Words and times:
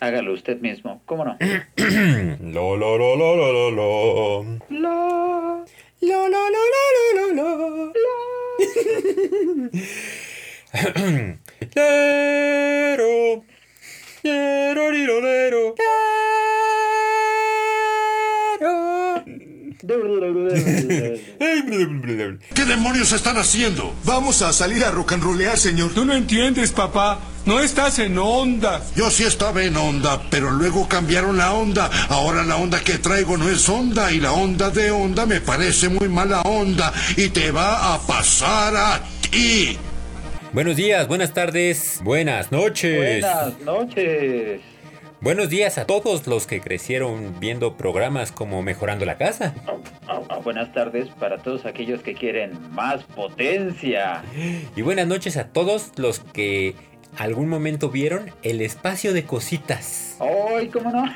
Hágalo 0.00 0.34
usted 0.34 0.60
mismo, 0.60 1.00
¿cómo 1.06 1.24
no? 1.24 1.36
Lo, 2.40 2.76
lo, 2.76 2.98
lo, 2.98 3.16
lo, 3.16 3.36
lo, 3.36 3.52
lo, 3.52 3.70
lo. 3.70 4.42
Lo, 4.68 5.66
lo, 6.00 6.28
lo, 6.28 6.48
lo, 6.50 6.62
lo, 7.14 7.32
lo, 7.32 7.86
lo. 7.86 7.92
Lero. 11.74 13.44
Lero, 14.22 14.90
liro, 14.90 15.20
lero. 15.20 15.74
Lero. 15.78 16.38
¿Qué 22.54 22.64
demonios 22.64 23.12
están 23.12 23.36
haciendo? 23.36 23.94
Vamos 24.04 24.42
a 24.42 24.52
salir 24.52 24.84
a 24.84 24.90
rock 24.90 25.12
and 25.12 25.22
rollear, 25.22 25.56
señor. 25.56 25.92
Tú 25.94 26.04
no 26.04 26.14
entiendes, 26.14 26.72
papá. 26.72 27.20
No 27.46 27.60
estás 27.60 28.00
en 28.00 28.18
onda. 28.18 28.82
Yo 28.96 29.08
sí 29.08 29.22
estaba 29.22 29.62
en 29.62 29.76
onda, 29.76 30.20
pero 30.30 30.50
luego 30.50 30.88
cambiaron 30.88 31.36
la 31.36 31.54
onda. 31.54 31.88
Ahora 32.08 32.42
la 32.42 32.56
onda 32.56 32.80
que 32.80 32.98
traigo 32.98 33.36
no 33.36 33.48
es 33.48 33.68
onda 33.68 34.10
y 34.10 34.18
la 34.18 34.32
onda 34.32 34.70
de 34.70 34.90
onda 34.90 35.26
me 35.26 35.40
parece 35.40 35.88
muy 35.88 36.08
mala 36.08 36.42
onda 36.42 36.92
y 37.16 37.28
te 37.28 37.52
va 37.52 37.94
a 37.94 37.98
pasar 38.00 38.74
a 38.76 39.00
ti. 39.30 39.78
Buenos 40.52 40.74
días, 40.74 41.06
buenas 41.06 41.32
tardes, 41.34 42.00
buenas 42.02 42.50
noches. 42.50 43.22
buenas 43.22 43.60
noches. 43.60 44.60
Buenos 45.20 45.48
días 45.48 45.78
a 45.78 45.86
todos 45.86 46.26
los 46.26 46.48
que 46.48 46.60
crecieron 46.60 47.38
viendo 47.38 47.76
programas 47.76 48.32
como 48.32 48.60
Mejorando 48.62 49.04
la 49.04 49.18
Casa. 49.18 49.54
Ah, 50.08 50.38
Buenas 50.42 50.72
tardes 50.72 51.08
para 51.20 51.38
todos 51.38 51.64
aquellos 51.64 52.02
que 52.02 52.14
quieren 52.14 52.52
más 52.72 53.04
potencia. 53.04 54.22
Y 54.74 54.82
buenas 54.82 55.06
noches 55.06 55.36
a 55.36 55.48
todos 55.48 55.92
los 55.96 56.18
que 56.20 56.74
algún 57.16 57.48
momento 57.48 57.90
vieron 57.90 58.30
el 58.42 58.60
espacio 58.60 59.12
de 59.12 59.24
cositas. 59.24 60.16
¡Ay, 60.20 60.68
cómo 60.68 60.90
no! 60.90 61.04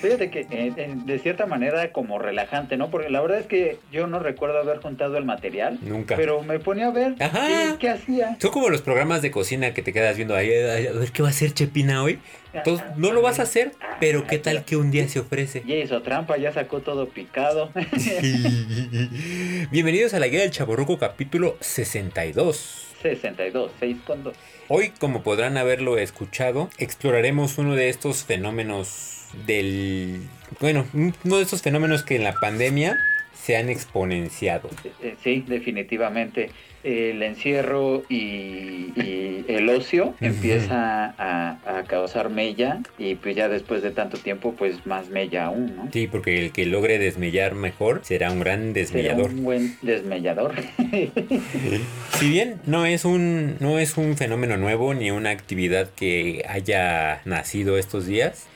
Fíjate 0.00 0.30
que 0.30 0.46
eh, 0.50 0.72
de 1.04 1.18
cierta 1.18 1.46
manera 1.46 1.92
como 1.92 2.18
relajante, 2.18 2.76
¿no? 2.76 2.90
Porque 2.90 3.10
la 3.10 3.20
verdad 3.20 3.38
es 3.38 3.46
que 3.46 3.78
yo 3.92 4.06
no 4.06 4.18
recuerdo 4.18 4.58
haber 4.58 4.78
juntado 4.78 5.16
el 5.16 5.24
material. 5.24 5.78
Nunca. 5.82 6.16
Pero 6.16 6.42
me 6.42 6.58
ponía 6.58 6.88
a 6.88 6.90
ver. 6.90 7.14
Ajá. 7.20 7.74
¿y 7.74 7.78
¿Qué 7.78 7.90
hacía? 7.90 8.36
Son 8.40 8.50
como 8.50 8.68
los 8.70 8.82
programas 8.82 9.22
de 9.22 9.30
cocina 9.30 9.72
que 9.74 9.82
te 9.82 9.92
quedas 9.92 10.16
viendo 10.16 10.34
ahí, 10.34 10.50
a 10.50 10.92
ver 10.92 11.12
qué 11.12 11.22
va 11.22 11.28
a 11.28 11.30
hacer 11.30 11.52
Chepina 11.52 12.02
hoy. 12.02 12.18
Entonces, 12.52 12.86
no 12.96 13.12
lo 13.12 13.22
vas 13.22 13.38
a 13.40 13.42
hacer, 13.42 13.72
pero 14.00 14.26
qué 14.26 14.38
tal 14.38 14.64
que 14.64 14.76
un 14.76 14.90
día 14.90 15.06
se 15.08 15.20
ofrece. 15.20 15.62
Ya 15.66 15.76
hizo 15.76 16.02
trampa, 16.02 16.38
ya 16.38 16.52
sacó 16.52 16.80
todo 16.80 17.08
picado. 17.08 17.70
Bienvenidos 19.70 20.14
a 20.14 20.18
la 20.18 20.28
Guía 20.28 20.40
del 20.40 20.50
Chaborruco 20.50 20.98
capítulo 20.98 21.56
62. 21.60 22.87
62, 23.02 23.72
6 23.78 23.96
con 24.06 24.24
2. 24.24 24.36
Hoy, 24.68 24.90
como 24.98 25.22
podrán 25.22 25.56
haberlo 25.56 25.98
escuchado, 25.98 26.68
exploraremos 26.78 27.58
uno 27.58 27.74
de 27.74 27.88
estos 27.88 28.24
fenómenos 28.24 29.26
del... 29.46 30.28
Bueno, 30.60 30.86
uno 30.92 31.36
de 31.36 31.42
estos 31.42 31.62
fenómenos 31.62 32.02
que 32.02 32.16
en 32.16 32.24
la 32.24 32.34
pandemia 32.34 32.96
se 33.40 33.56
han 33.56 33.68
exponenciado. 33.68 34.68
Eh, 35.02 35.14
Sí, 35.22 35.44
definitivamente. 35.46 36.50
El 36.84 37.22
encierro 37.24 38.04
y, 38.08 38.92
y 38.94 39.44
el 39.48 39.68
ocio 39.68 40.14
empieza 40.20 41.06
a, 41.18 41.58
a 41.78 41.82
causar 41.84 42.30
mella 42.30 42.78
y 42.98 43.16
pues 43.16 43.34
ya 43.34 43.48
después 43.48 43.82
de 43.82 43.90
tanto 43.90 44.16
tiempo 44.16 44.54
pues 44.56 44.86
más 44.86 45.08
mella 45.08 45.46
aún, 45.46 45.74
¿no? 45.76 45.88
Sí, 45.92 46.06
porque 46.06 46.38
el 46.38 46.52
que 46.52 46.66
logre 46.66 46.98
desmellar 47.00 47.56
mejor 47.56 48.00
será 48.04 48.30
un 48.30 48.38
gran 48.38 48.60
Será 48.60 48.72
desmellador. 48.74 49.30
un 49.30 49.42
buen 49.42 49.76
desmellador. 49.82 50.54
Si 52.18 52.28
bien 52.30 52.60
no 52.66 52.86
es 52.86 53.04
un 53.04 53.56
no 53.60 53.78
es 53.78 53.96
un 53.96 54.16
fenómeno 54.16 54.56
nuevo 54.56 54.94
ni 54.94 55.10
una 55.10 55.30
actividad 55.30 55.88
que 55.90 56.44
haya 56.48 57.20
nacido 57.24 57.78
estos 57.78 58.06
días, 58.06 58.46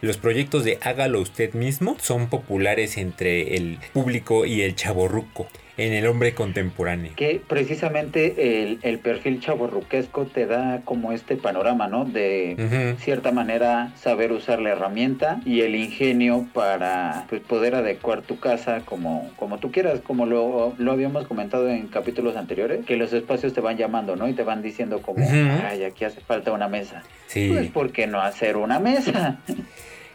los 0.00 0.16
proyectos 0.18 0.64
de 0.64 0.78
hágalo 0.82 1.20
usted 1.20 1.52
mismo 1.54 1.96
son 2.00 2.28
populares 2.28 2.96
entre 2.96 3.56
el 3.56 3.78
público 3.92 4.46
y 4.46 4.62
el 4.62 4.74
chaborruco 4.74 5.46
en 5.76 5.94
el 5.94 6.06
hombre 6.08 6.34
contemporáneo. 6.34 7.12
que 7.16 7.40
precisamente 7.46 8.62
el, 8.62 8.80
el 8.82 8.98
perfil 8.98 9.40
chaborruquesco 9.40 10.26
te 10.26 10.44
da 10.44 10.82
como 10.84 11.12
este 11.12 11.36
panorama, 11.36 11.88
¿no? 11.88 12.04
De 12.04 12.54
Ujú. 12.58 13.00
cierta 13.02 13.32
manera 13.32 13.90
saber 13.96 14.30
usar 14.32 14.60
la 14.60 14.70
herramienta 14.70 15.40
y 15.46 15.62
el 15.62 15.74
ingenio 15.74 16.46
para 16.52 17.24
pues, 17.30 17.40
poder 17.40 17.74
adecuar 17.76 18.20
tu 18.20 18.38
casa 18.38 18.82
como, 18.84 19.30
como 19.36 19.56
tú 19.58 19.70
quieras, 19.72 20.00
como 20.00 20.26
lo, 20.26 20.74
lo 20.76 20.92
habíamos 20.92 21.26
comentado 21.26 21.66
en 21.70 21.86
capítulos 21.86 22.36
anteriores, 22.36 22.84
que 22.84 22.96
los 22.96 23.14
espacios 23.14 23.54
te 23.54 23.62
van 23.62 23.78
llamando, 23.78 24.16
¿no? 24.16 24.28
Y 24.28 24.34
te 24.34 24.42
van 24.42 24.60
diciendo 24.60 25.00
como, 25.00 25.24
Ujú. 25.24 25.34
ay, 25.66 25.84
aquí 25.84 26.04
hace 26.04 26.20
falta 26.20 26.52
una 26.52 26.68
mesa. 26.68 27.04
Sí. 27.26 27.48
Pues, 27.48 27.70
¿por 27.70 27.90
qué 27.92 28.06
no 28.06 28.20
hacer 28.20 28.58
una 28.58 28.80
mesa? 28.80 29.40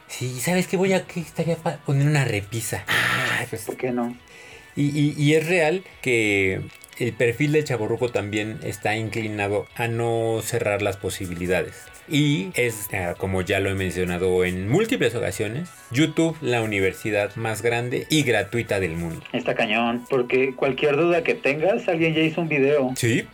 Sí, 0.08 0.40
¿sabes 0.40 0.68
qué 0.68 0.78
voy 0.78 0.94
a 0.94 1.06
qué 1.06 1.20
estaría 1.20 1.56
poner 1.58 2.08
una 2.08 2.26
repisa? 2.26 2.84
Ah, 2.88 3.46
pues, 3.50 3.64
¿Por 3.64 3.76
qué 3.78 3.92
no? 3.92 4.16
Y, 4.76 4.84
y- 5.00 5.14
y 5.18 5.34
es 5.36 5.48
real 5.48 5.84
que 6.02 6.62
el 7.00 7.14
perfil 7.14 7.52
del 7.54 7.64
chaborruco 7.64 8.10
también 8.10 8.60
está 8.64 8.96
inclinado 8.96 9.68
a 9.76 9.88
no 9.88 10.42
cerrar 10.44 10.82
las 10.82 10.98
posibilidades. 10.98 11.76
Y 12.08 12.50
es, 12.54 12.88
eh, 12.92 13.14
como 13.18 13.42
ya 13.42 13.60
lo 13.60 13.70
he 13.70 13.74
mencionado 13.74 14.46
en 14.46 14.70
múltiples 14.70 15.16
ocasiones, 15.16 15.70
YouTube 15.92 16.38
la 16.42 16.62
universidad 16.62 17.36
más 17.36 17.64
grande 17.64 18.06
y 18.12 18.22
gratuita 18.24 18.80
del 18.80 18.96
mundo. 18.96 19.24
Está 19.34 19.56
cañón, 19.56 20.06
porque 20.10 20.54
cualquier 20.56 20.98
duda 20.98 21.24
que 21.24 21.34
tengas, 21.34 21.88
alguien 21.88 22.14
ya 22.14 22.22
hizo 22.22 22.42
un 22.42 22.48
video. 22.50 22.94
Sí. 22.96 23.28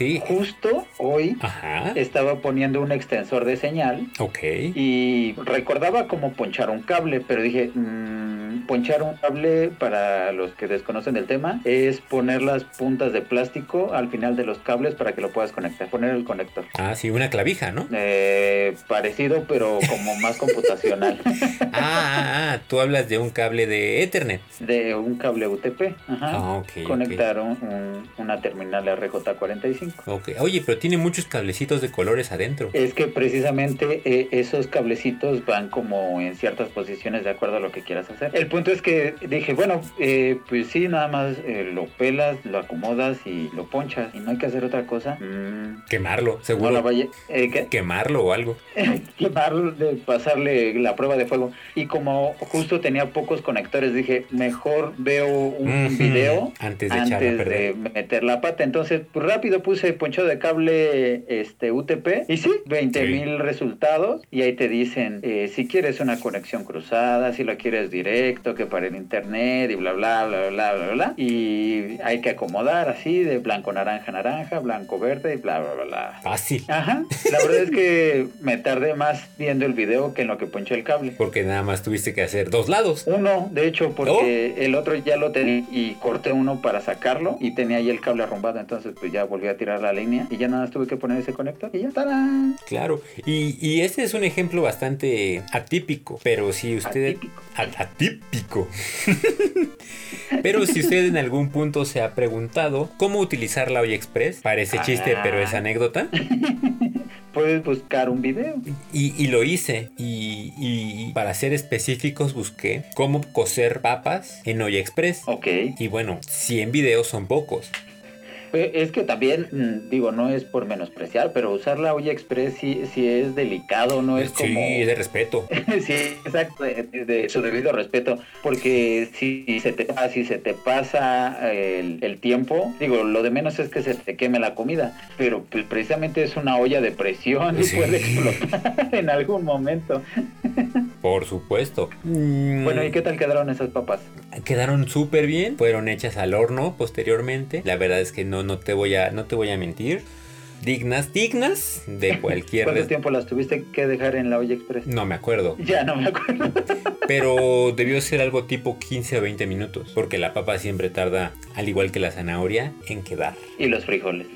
Sí. 0.00 0.18
Justo 0.26 0.86
hoy 0.96 1.36
Ajá. 1.42 1.92
estaba 1.94 2.36
poniendo 2.36 2.80
un 2.80 2.90
extensor 2.90 3.44
de 3.44 3.58
señal 3.58 4.06
Ok. 4.18 4.38
y 4.74 5.34
recordaba 5.44 6.08
cómo 6.08 6.32
ponchar 6.32 6.70
un 6.70 6.80
cable, 6.80 7.20
pero 7.20 7.42
dije, 7.42 7.70
mm, 7.74 8.64
ponchar 8.66 9.02
un 9.02 9.16
cable 9.16 9.68
para 9.68 10.32
los 10.32 10.52
que 10.52 10.68
desconocen 10.68 11.18
el 11.18 11.26
tema 11.26 11.60
es 11.66 12.00
poner 12.00 12.40
las 12.40 12.64
puntas 12.64 13.12
de 13.12 13.20
plástico 13.20 13.92
al 13.92 14.08
final 14.08 14.36
de 14.36 14.44
los 14.46 14.56
cables 14.60 14.94
para 14.94 15.12
que 15.12 15.20
lo 15.20 15.32
puedas 15.32 15.52
conectar, 15.52 15.88
poner 15.90 16.14
el 16.14 16.24
conector. 16.24 16.64
Ah, 16.78 16.94
sí, 16.94 17.10
una 17.10 17.28
clavija, 17.28 17.70
¿no? 17.70 17.86
Eh, 17.92 18.74
parecido, 18.88 19.44
pero 19.46 19.80
como 19.86 20.16
más 20.16 20.38
computacional. 20.38 21.20
Ah, 21.72 21.76
ah, 21.82 22.52
ah, 22.54 22.58
tú 22.68 22.80
hablas 22.80 23.08
de 23.08 23.18
un 23.18 23.30
cable 23.30 23.66
de 23.66 24.02
Ethernet. 24.02 24.40
de 24.58 24.94
un 24.94 25.16
cable 25.16 25.46
UTP. 25.46 25.94
Ajá. 26.08 26.30
Ah, 26.32 26.52
ok, 26.56 26.68
ok. 26.78 26.82
Conectar 26.84 27.38
un- 27.38 27.50
un- 27.62 28.08
una 28.18 28.40
terminal 28.40 28.86
RJ45. 28.88 29.89
Ok. 30.06 30.30
Oye, 30.38 30.62
pero 30.64 30.78
tiene 30.78 30.96
muchos 30.96 31.26
cablecitos 31.26 31.80
de 31.80 31.90
colores 31.90 32.32
adentro. 32.32 32.70
Es 32.72 32.94
que 32.94 33.06
precisamente 33.06 34.02
eh, 34.04 34.28
esos 34.32 34.66
cablecitos 34.66 35.44
van 35.44 35.68
como 35.68 36.20
en 36.20 36.34
ciertas 36.36 36.68
posiciones 36.68 37.24
de 37.24 37.30
acuerdo 37.30 37.56
a 37.56 37.60
lo 37.60 37.72
que 37.72 37.82
quieras 37.82 38.10
hacer. 38.10 38.30
El 38.34 38.46
punto 38.46 38.70
es 38.70 38.82
que 38.82 39.14
dije, 39.28 39.54
bueno, 39.54 39.80
eh, 39.98 40.38
pues 40.48 40.68
sí, 40.68 40.88
nada 40.88 41.08
más 41.08 41.36
eh, 41.46 41.70
lo 41.72 41.86
pelas, 41.86 42.36
lo 42.44 42.58
acomodas 42.58 43.18
y 43.24 43.50
lo 43.54 43.68
ponchas. 43.68 44.14
Y 44.14 44.20
no 44.20 44.30
hay 44.30 44.38
que 44.38 44.46
hacer 44.46 44.64
otra 44.64 44.86
cosa. 44.86 45.16
Mm, 45.16 45.84
Quemarlo, 45.88 46.38
no 46.38 46.44
seguro. 46.44 46.70
la 46.70 46.80
vaya, 46.80 47.06
eh, 47.28 47.50
¿qué? 47.50 47.66
Quemarlo 47.66 48.24
o 48.24 48.32
algo. 48.32 48.56
quemar, 49.18 49.54
de 49.76 49.96
pasarle 49.96 50.74
la 50.74 50.96
prueba 50.96 51.16
de 51.16 51.26
fuego. 51.26 51.52
Y 51.74 51.86
como 51.86 52.34
justo 52.38 52.80
tenía 52.80 53.06
pocos 53.12 53.42
conectores, 53.42 53.94
dije, 53.94 54.26
mejor 54.30 54.94
veo 54.98 55.28
un 55.28 55.96
video 55.98 56.52
antes 56.58 56.90
de 56.90 56.98
antes 56.98 57.38
de 57.38 57.74
meter 57.94 58.24
la 58.24 58.40
pata. 58.40 58.64
Entonces, 58.64 59.02
pues, 59.12 59.24
rápido 59.26 59.62
puse 59.62 59.79
poncho 59.98 60.24
de 60.24 60.38
cable 60.38 61.24
este 61.28 61.72
UTP 61.72 62.28
y 62.28 62.36
sí, 62.36 62.50
20 62.66 63.04
mil 63.06 63.38
resultados. 63.38 64.22
Y 64.30 64.42
ahí 64.42 64.54
te 64.54 64.68
dicen 64.68 65.20
eh, 65.22 65.50
si 65.54 65.66
quieres 65.66 66.00
una 66.00 66.20
conexión 66.20 66.64
cruzada, 66.64 67.32
si 67.32 67.44
lo 67.44 67.56
quieres 67.56 67.90
directo, 67.90 68.54
que 68.54 68.66
para 68.66 68.86
el 68.86 68.96
internet 68.96 69.70
y 69.70 69.74
bla, 69.74 69.92
bla, 69.92 70.26
bla, 70.26 70.48
bla, 70.50 70.74
bla, 70.74 70.92
bla. 70.92 71.14
Y 71.16 71.98
hay 72.02 72.20
que 72.20 72.30
acomodar 72.30 72.88
así 72.88 73.22
de 73.22 73.38
blanco, 73.38 73.72
naranja, 73.72 74.12
naranja, 74.12 74.58
blanco, 74.60 74.98
verde 74.98 75.34
y 75.34 75.36
bla, 75.36 75.60
bla, 75.60 75.74
bla, 75.74 75.84
bla. 75.84 76.20
Fácil. 76.22 76.64
Ajá, 76.68 77.04
la 77.30 77.38
verdad 77.38 77.62
es 77.62 77.70
que 77.70 78.26
me 78.40 78.56
tardé 78.56 78.94
más 78.94 79.28
viendo 79.38 79.66
el 79.66 79.72
video 79.72 80.14
que 80.14 80.22
en 80.22 80.28
lo 80.28 80.38
que 80.38 80.46
ponché 80.46 80.74
el 80.74 80.84
cable. 80.84 81.12
Porque 81.16 81.42
nada 81.42 81.62
más 81.62 81.82
tuviste 81.82 82.14
que 82.14 82.22
hacer 82.22 82.50
dos 82.50 82.68
lados. 82.68 83.04
Uno, 83.06 83.48
de 83.52 83.66
hecho, 83.66 83.92
porque 83.94 84.54
el 84.64 84.74
otro 84.74 84.94
ya 84.94 85.16
lo 85.16 85.32
tenía 85.32 85.64
y 85.70 85.94
corté 86.00 86.32
uno 86.32 86.60
para 86.60 86.80
sacarlo 86.80 87.36
y 87.40 87.54
tenía 87.54 87.78
ahí 87.78 87.90
el 87.90 88.00
cable 88.00 88.22
arrumbado, 88.22 88.60
entonces 88.60 88.94
pues 88.98 89.12
ya 89.12 89.24
volví 89.24 89.48
a 89.48 89.56
tirar 89.56 89.69
la 89.78 89.92
línea 89.92 90.26
y 90.30 90.36
ya 90.36 90.48
nada 90.48 90.62
más 90.62 90.70
tuve 90.70 90.86
que 90.86 90.96
poner 90.96 91.18
ese 91.18 91.32
conector 91.32 91.70
y 91.72 91.80
ya 91.80 91.88
está. 91.88 92.06
Claro. 92.66 93.02
Y, 93.26 93.56
y 93.60 93.80
este 93.82 94.02
es 94.02 94.14
un 94.14 94.24
ejemplo 94.24 94.62
bastante 94.62 95.42
atípico. 95.52 96.18
Pero 96.22 96.52
si 96.52 96.76
usted. 96.76 97.10
Atípico. 97.16 97.42
A- 97.56 97.82
atípico. 97.82 98.68
pero 100.42 100.66
si 100.66 100.80
usted 100.80 101.06
en 101.06 101.16
algún 101.16 101.50
punto 101.50 101.84
se 101.84 102.00
ha 102.00 102.14
preguntado 102.14 102.90
cómo 102.96 103.18
utilizar 103.20 103.70
la 103.70 103.80
Olla 103.80 103.94
Express, 103.94 104.40
parece 104.42 104.78
chiste, 104.84 105.14
Ah. 105.16 105.20
pero 105.22 105.40
es 105.40 105.54
anécdota. 105.54 106.08
Puedes 107.32 107.62
buscar 107.62 108.10
un 108.10 108.22
video. 108.22 108.56
Y, 108.92 109.14
y 109.16 109.28
lo 109.28 109.44
hice. 109.44 109.90
Y, 109.96 110.52
y 110.58 111.12
para 111.14 111.32
ser 111.34 111.52
específicos, 111.52 112.34
busqué 112.34 112.82
cómo 112.96 113.20
coser 113.32 113.80
papas 113.82 114.40
en 114.44 114.60
Olla 114.62 114.80
Express. 114.80 115.22
Ok. 115.26 115.46
Y 115.78 115.86
bueno, 115.86 116.18
100 116.26 116.72
videos 116.72 117.06
son 117.06 117.26
pocos. 117.28 117.70
Eh, 118.52 118.72
Es 118.74 118.90
que 118.92 119.02
también, 119.02 119.46
mm, 119.52 119.90
digo, 119.90 120.12
no 120.12 120.28
es 120.30 120.44
por 120.44 120.66
menospreciar, 120.66 121.32
pero 121.32 121.52
usar 121.52 121.78
la 121.78 121.94
olla 121.94 122.12
express 122.12 122.54
sí, 122.60 122.82
sí 122.92 123.06
es 123.08 123.34
delicado, 123.34 124.02
no 124.02 124.18
es 124.18 124.30
sí, 124.30 124.36
como... 124.54 124.60
es 124.60 124.86
de 124.86 124.94
respeto. 124.94 125.46
sí, 125.86 125.92
exacto, 126.24 126.64
de, 126.64 126.82
de 127.06 127.28
su 127.28 127.42
debido 127.42 127.72
respeto, 127.72 128.18
porque 128.42 129.08
si 129.14 129.60
se 129.60 129.72
te, 129.72 129.86
si 130.12 130.24
se 130.24 130.38
te 130.38 130.54
pasa 130.54 131.50
el, 131.52 131.98
el 132.02 132.18
tiempo, 132.18 132.74
digo, 132.80 133.04
lo 133.04 133.22
de 133.22 133.30
menos 133.30 133.58
es 133.58 133.68
que 133.68 133.82
se 133.82 133.94
te 133.94 134.16
queme 134.16 134.38
la 134.38 134.54
comida, 134.54 134.98
pero 135.16 135.44
pues 135.50 135.64
precisamente 135.64 136.22
es 136.22 136.36
una 136.36 136.56
olla 136.56 136.80
de 136.80 136.90
presión 136.90 137.58
y 137.58 137.64
Sí. 137.64 137.76
puede 137.76 137.98
explotar 137.98 138.88
en 138.92 139.10
algún 139.10 139.44
momento. 139.44 140.02
Por 141.02 141.24
supuesto. 141.24 141.88
Mm, 142.04 142.64
Bueno, 142.64 142.84
¿y 142.84 142.90
qué 142.90 143.00
tal 143.00 143.16
quedaron 143.18 143.48
esas 143.48 143.70
papas? 143.70 144.00
Quedaron 144.44 144.88
súper 144.88 145.26
bien, 145.26 145.56
fueron 145.56 145.88
hechas 145.88 146.16
al 146.16 146.34
horno 146.34 146.74
posteriormente. 146.76 147.62
La 147.64 147.76
verdad 147.76 148.00
es 148.00 148.12
que 148.12 148.24
no, 148.24 148.39
no 148.42 148.58
te 148.58 148.72
voy 148.74 148.94
a, 148.94 149.10
no 149.10 149.24
te 149.24 149.34
voy 149.34 149.50
a 149.50 149.56
mentir. 149.58 150.02
Dignas, 150.62 151.14
dignas 151.14 151.84
de 151.86 152.18
cualquier. 152.20 152.64
¿Cuánto 152.66 152.86
tiempo 152.86 153.10
las 153.10 153.24
tuviste 153.26 153.64
que 153.72 153.86
dejar 153.86 154.14
en 154.16 154.28
la 154.28 154.38
olla 154.38 154.54
express? 154.54 154.86
No 154.86 155.06
me 155.06 155.14
acuerdo, 155.14 155.56
Ya 155.58 155.84
no 155.84 155.96
me 155.96 156.08
acuerdo. 156.08 156.52
pero 157.08 157.72
debió 157.74 158.00
ser 158.02 158.20
algo 158.20 158.44
tipo 158.44 158.78
15 158.78 159.18
o 159.18 159.22
20 159.22 159.46
minutos, 159.46 159.92
porque 159.94 160.18
la 160.18 160.34
papa 160.34 160.58
siempre 160.58 160.90
tarda, 160.90 161.32
al 161.54 161.68
igual 161.68 161.90
que 161.92 161.98
la 161.98 162.10
zanahoria, 162.10 162.72
en 162.88 163.02
quedar. 163.02 163.34
y 163.58 163.66
los 163.66 163.84
frijoles. 163.86 164.26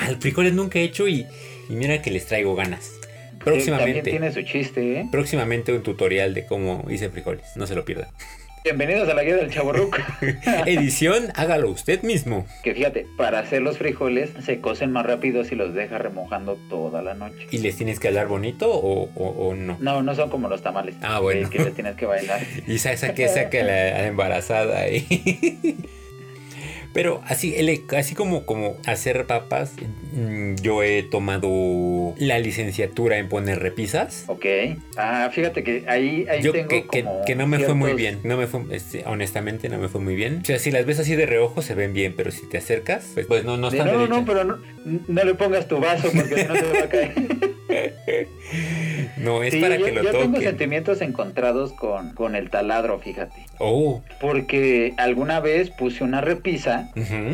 Al 0.00 0.16
frijoles 0.16 0.52
nunca 0.52 0.78
he 0.80 0.82
hecho 0.82 1.06
y, 1.06 1.26
y 1.68 1.74
mira 1.74 2.02
que 2.02 2.10
les 2.10 2.26
traigo 2.26 2.54
ganas. 2.56 2.94
También 3.44 3.64
Próximamente, 3.66 4.10
tiene 4.10 4.32
su 4.32 4.42
chiste, 4.42 5.00
¿eh? 5.00 5.08
próximamente 5.10 5.72
un 5.72 5.82
tutorial 5.82 6.32
de 6.34 6.46
cómo 6.46 6.86
hice 6.90 7.08
frijoles, 7.10 7.56
no 7.56 7.66
se 7.66 7.74
lo 7.74 7.84
pierdan. 7.84 8.08
Bienvenidos 8.64 9.08
a 9.08 9.14
la 9.14 9.24
guía 9.24 9.36
del 9.36 9.50
chaborruco. 9.50 9.98
Edición, 10.66 11.32
hágalo 11.34 11.68
usted 11.70 12.02
mismo. 12.02 12.46
que 12.62 12.74
fíjate, 12.74 13.06
para 13.16 13.40
hacer 13.40 13.60
los 13.60 13.76
frijoles 13.78 14.30
se 14.44 14.60
cocen 14.60 14.92
más 14.92 15.04
rápido 15.04 15.42
si 15.42 15.56
los 15.56 15.74
dejas 15.74 16.00
remojando 16.00 16.56
toda 16.70 17.02
la 17.02 17.14
noche. 17.14 17.48
¿Y 17.50 17.58
les 17.58 17.76
tienes 17.76 17.98
que 17.98 18.06
hablar 18.08 18.28
bonito 18.28 18.70
o, 18.72 19.10
o- 19.16 19.48
o 19.48 19.54
no? 19.56 19.76
No, 19.80 20.02
no 20.02 20.14
son 20.14 20.30
como 20.30 20.48
los 20.48 20.62
tamales. 20.62 20.94
Ah, 21.02 21.18
bueno. 21.18 21.50
Que, 21.50 21.58
que 21.58 21.64
les 21.64 21.74
tienes 21.74 21.96
que 21.96 22.06
bailar. 22.06 22.40
Y 22.68 22.78
sa- 22.78 22.96
saque, 22.96 23.28
saque 23.28 23.62
a 23.62 23.64
la, 23.64 23.72
la 23.72 24.06
embarazada 24.06 24.78
ahí. 24.82 25.76
Pero 26.92 27.22
así, 27.26 27.54
ele- 27.56 27.82
así 27.96 28.14
como, 28.14 28.44
como 28.44 28.76
hacer 28.86 29.24
papas, 29.26 29.72
mm, 30.12 30.56
yo 30.56 30.82
he 30.82 31.02
tomado 31.02 32.14
la 32.18 32.38
licenciatura 32.38 33.16
en 33.18 33.28
poner 33.28 33.60
repisas. 33.60 34.24
Ok. 34.26 34.44
Ah, 34.96 35.30
fíjate 35.32 35.64
que 35.64 35.84
ahí, 35.88 36.26
ahí 36.28 36.42
Yo 36.42 36.52
tengo 36.52 36.68
que, 36.68 36.86
como 36.86 37.24
que 37.24 37.34
no 37.34 37.46
me 37.46 37.58
fue 37.60 37.74
muy 37.74 37.94
bien, 37.94 38.18
no 38.24 38.36
me 38.36 38.46
fue, 38.46 38.60
este, 38.72 39.04
honestamente 39.06 39.68
no 39.70 39.78
me 39.78 39.88
fue 39.88 40.00
muy 40.00 40.14
bien. 40.14 40.40
O 40.42 40.44
sea, 40.44 40.58
si 40.58 40.70
las 40.70 40.84
ves 40.84 40.98
así 40.98 41.16
de 41.16 41.24
reojo 41.26 41.62
se 41.62 41.74
ven 41.74 41.92
bien, 41.94 42.12
pero 42.16 42.30
si 42.30 42.46
te 42.46 42.58
acercas, 42.58 43.06
pues, 43.14 43.26
pues 43.26 43.44
no, 43.44 43.56
no 43.56 43.68
están 43.68 43.86
no, 43.86 43.92
no, 43.94 43.98
no, 44.06 44.22
derechas. 44.22 44.24
pero 44.26 44.44
no, 44.44 45.00
no 45.08 45.24
le 45.24 45.34
pongas 45.34 45.66
tu 45.68 45.78
vaso 45.80 46.10
porque 46.14 46.44
no 46.44 46.54
se 46.56 46.62
va 46.72 46.78
a 46.78 46.88
caer. 46.88 47.12
No, 49.22 49.42
es 49.42 49.52
Sí, 49.52 49.60
para 49.60 49.76
yo, 49.76 49.86
que 49.86 49.92
lo 49.92 50.02
yo 50.02 50.10
tengo 50.10 50.40
sentimientos 50.40 51.00
encontrados 51.00 51.72
con, 51.72 52.12
con 52.14 52.34
el 52.36 52.50
taladro, 52.50 52.98
fíjate. 52.98 53.46
Oh, 53.58 54.02
Porque 54.20 54.94
alguna 54.98 55.40
vez 55.40 55.70
puse 55.70 56.04
una 56.04 56.20
repisa 56.20 56.90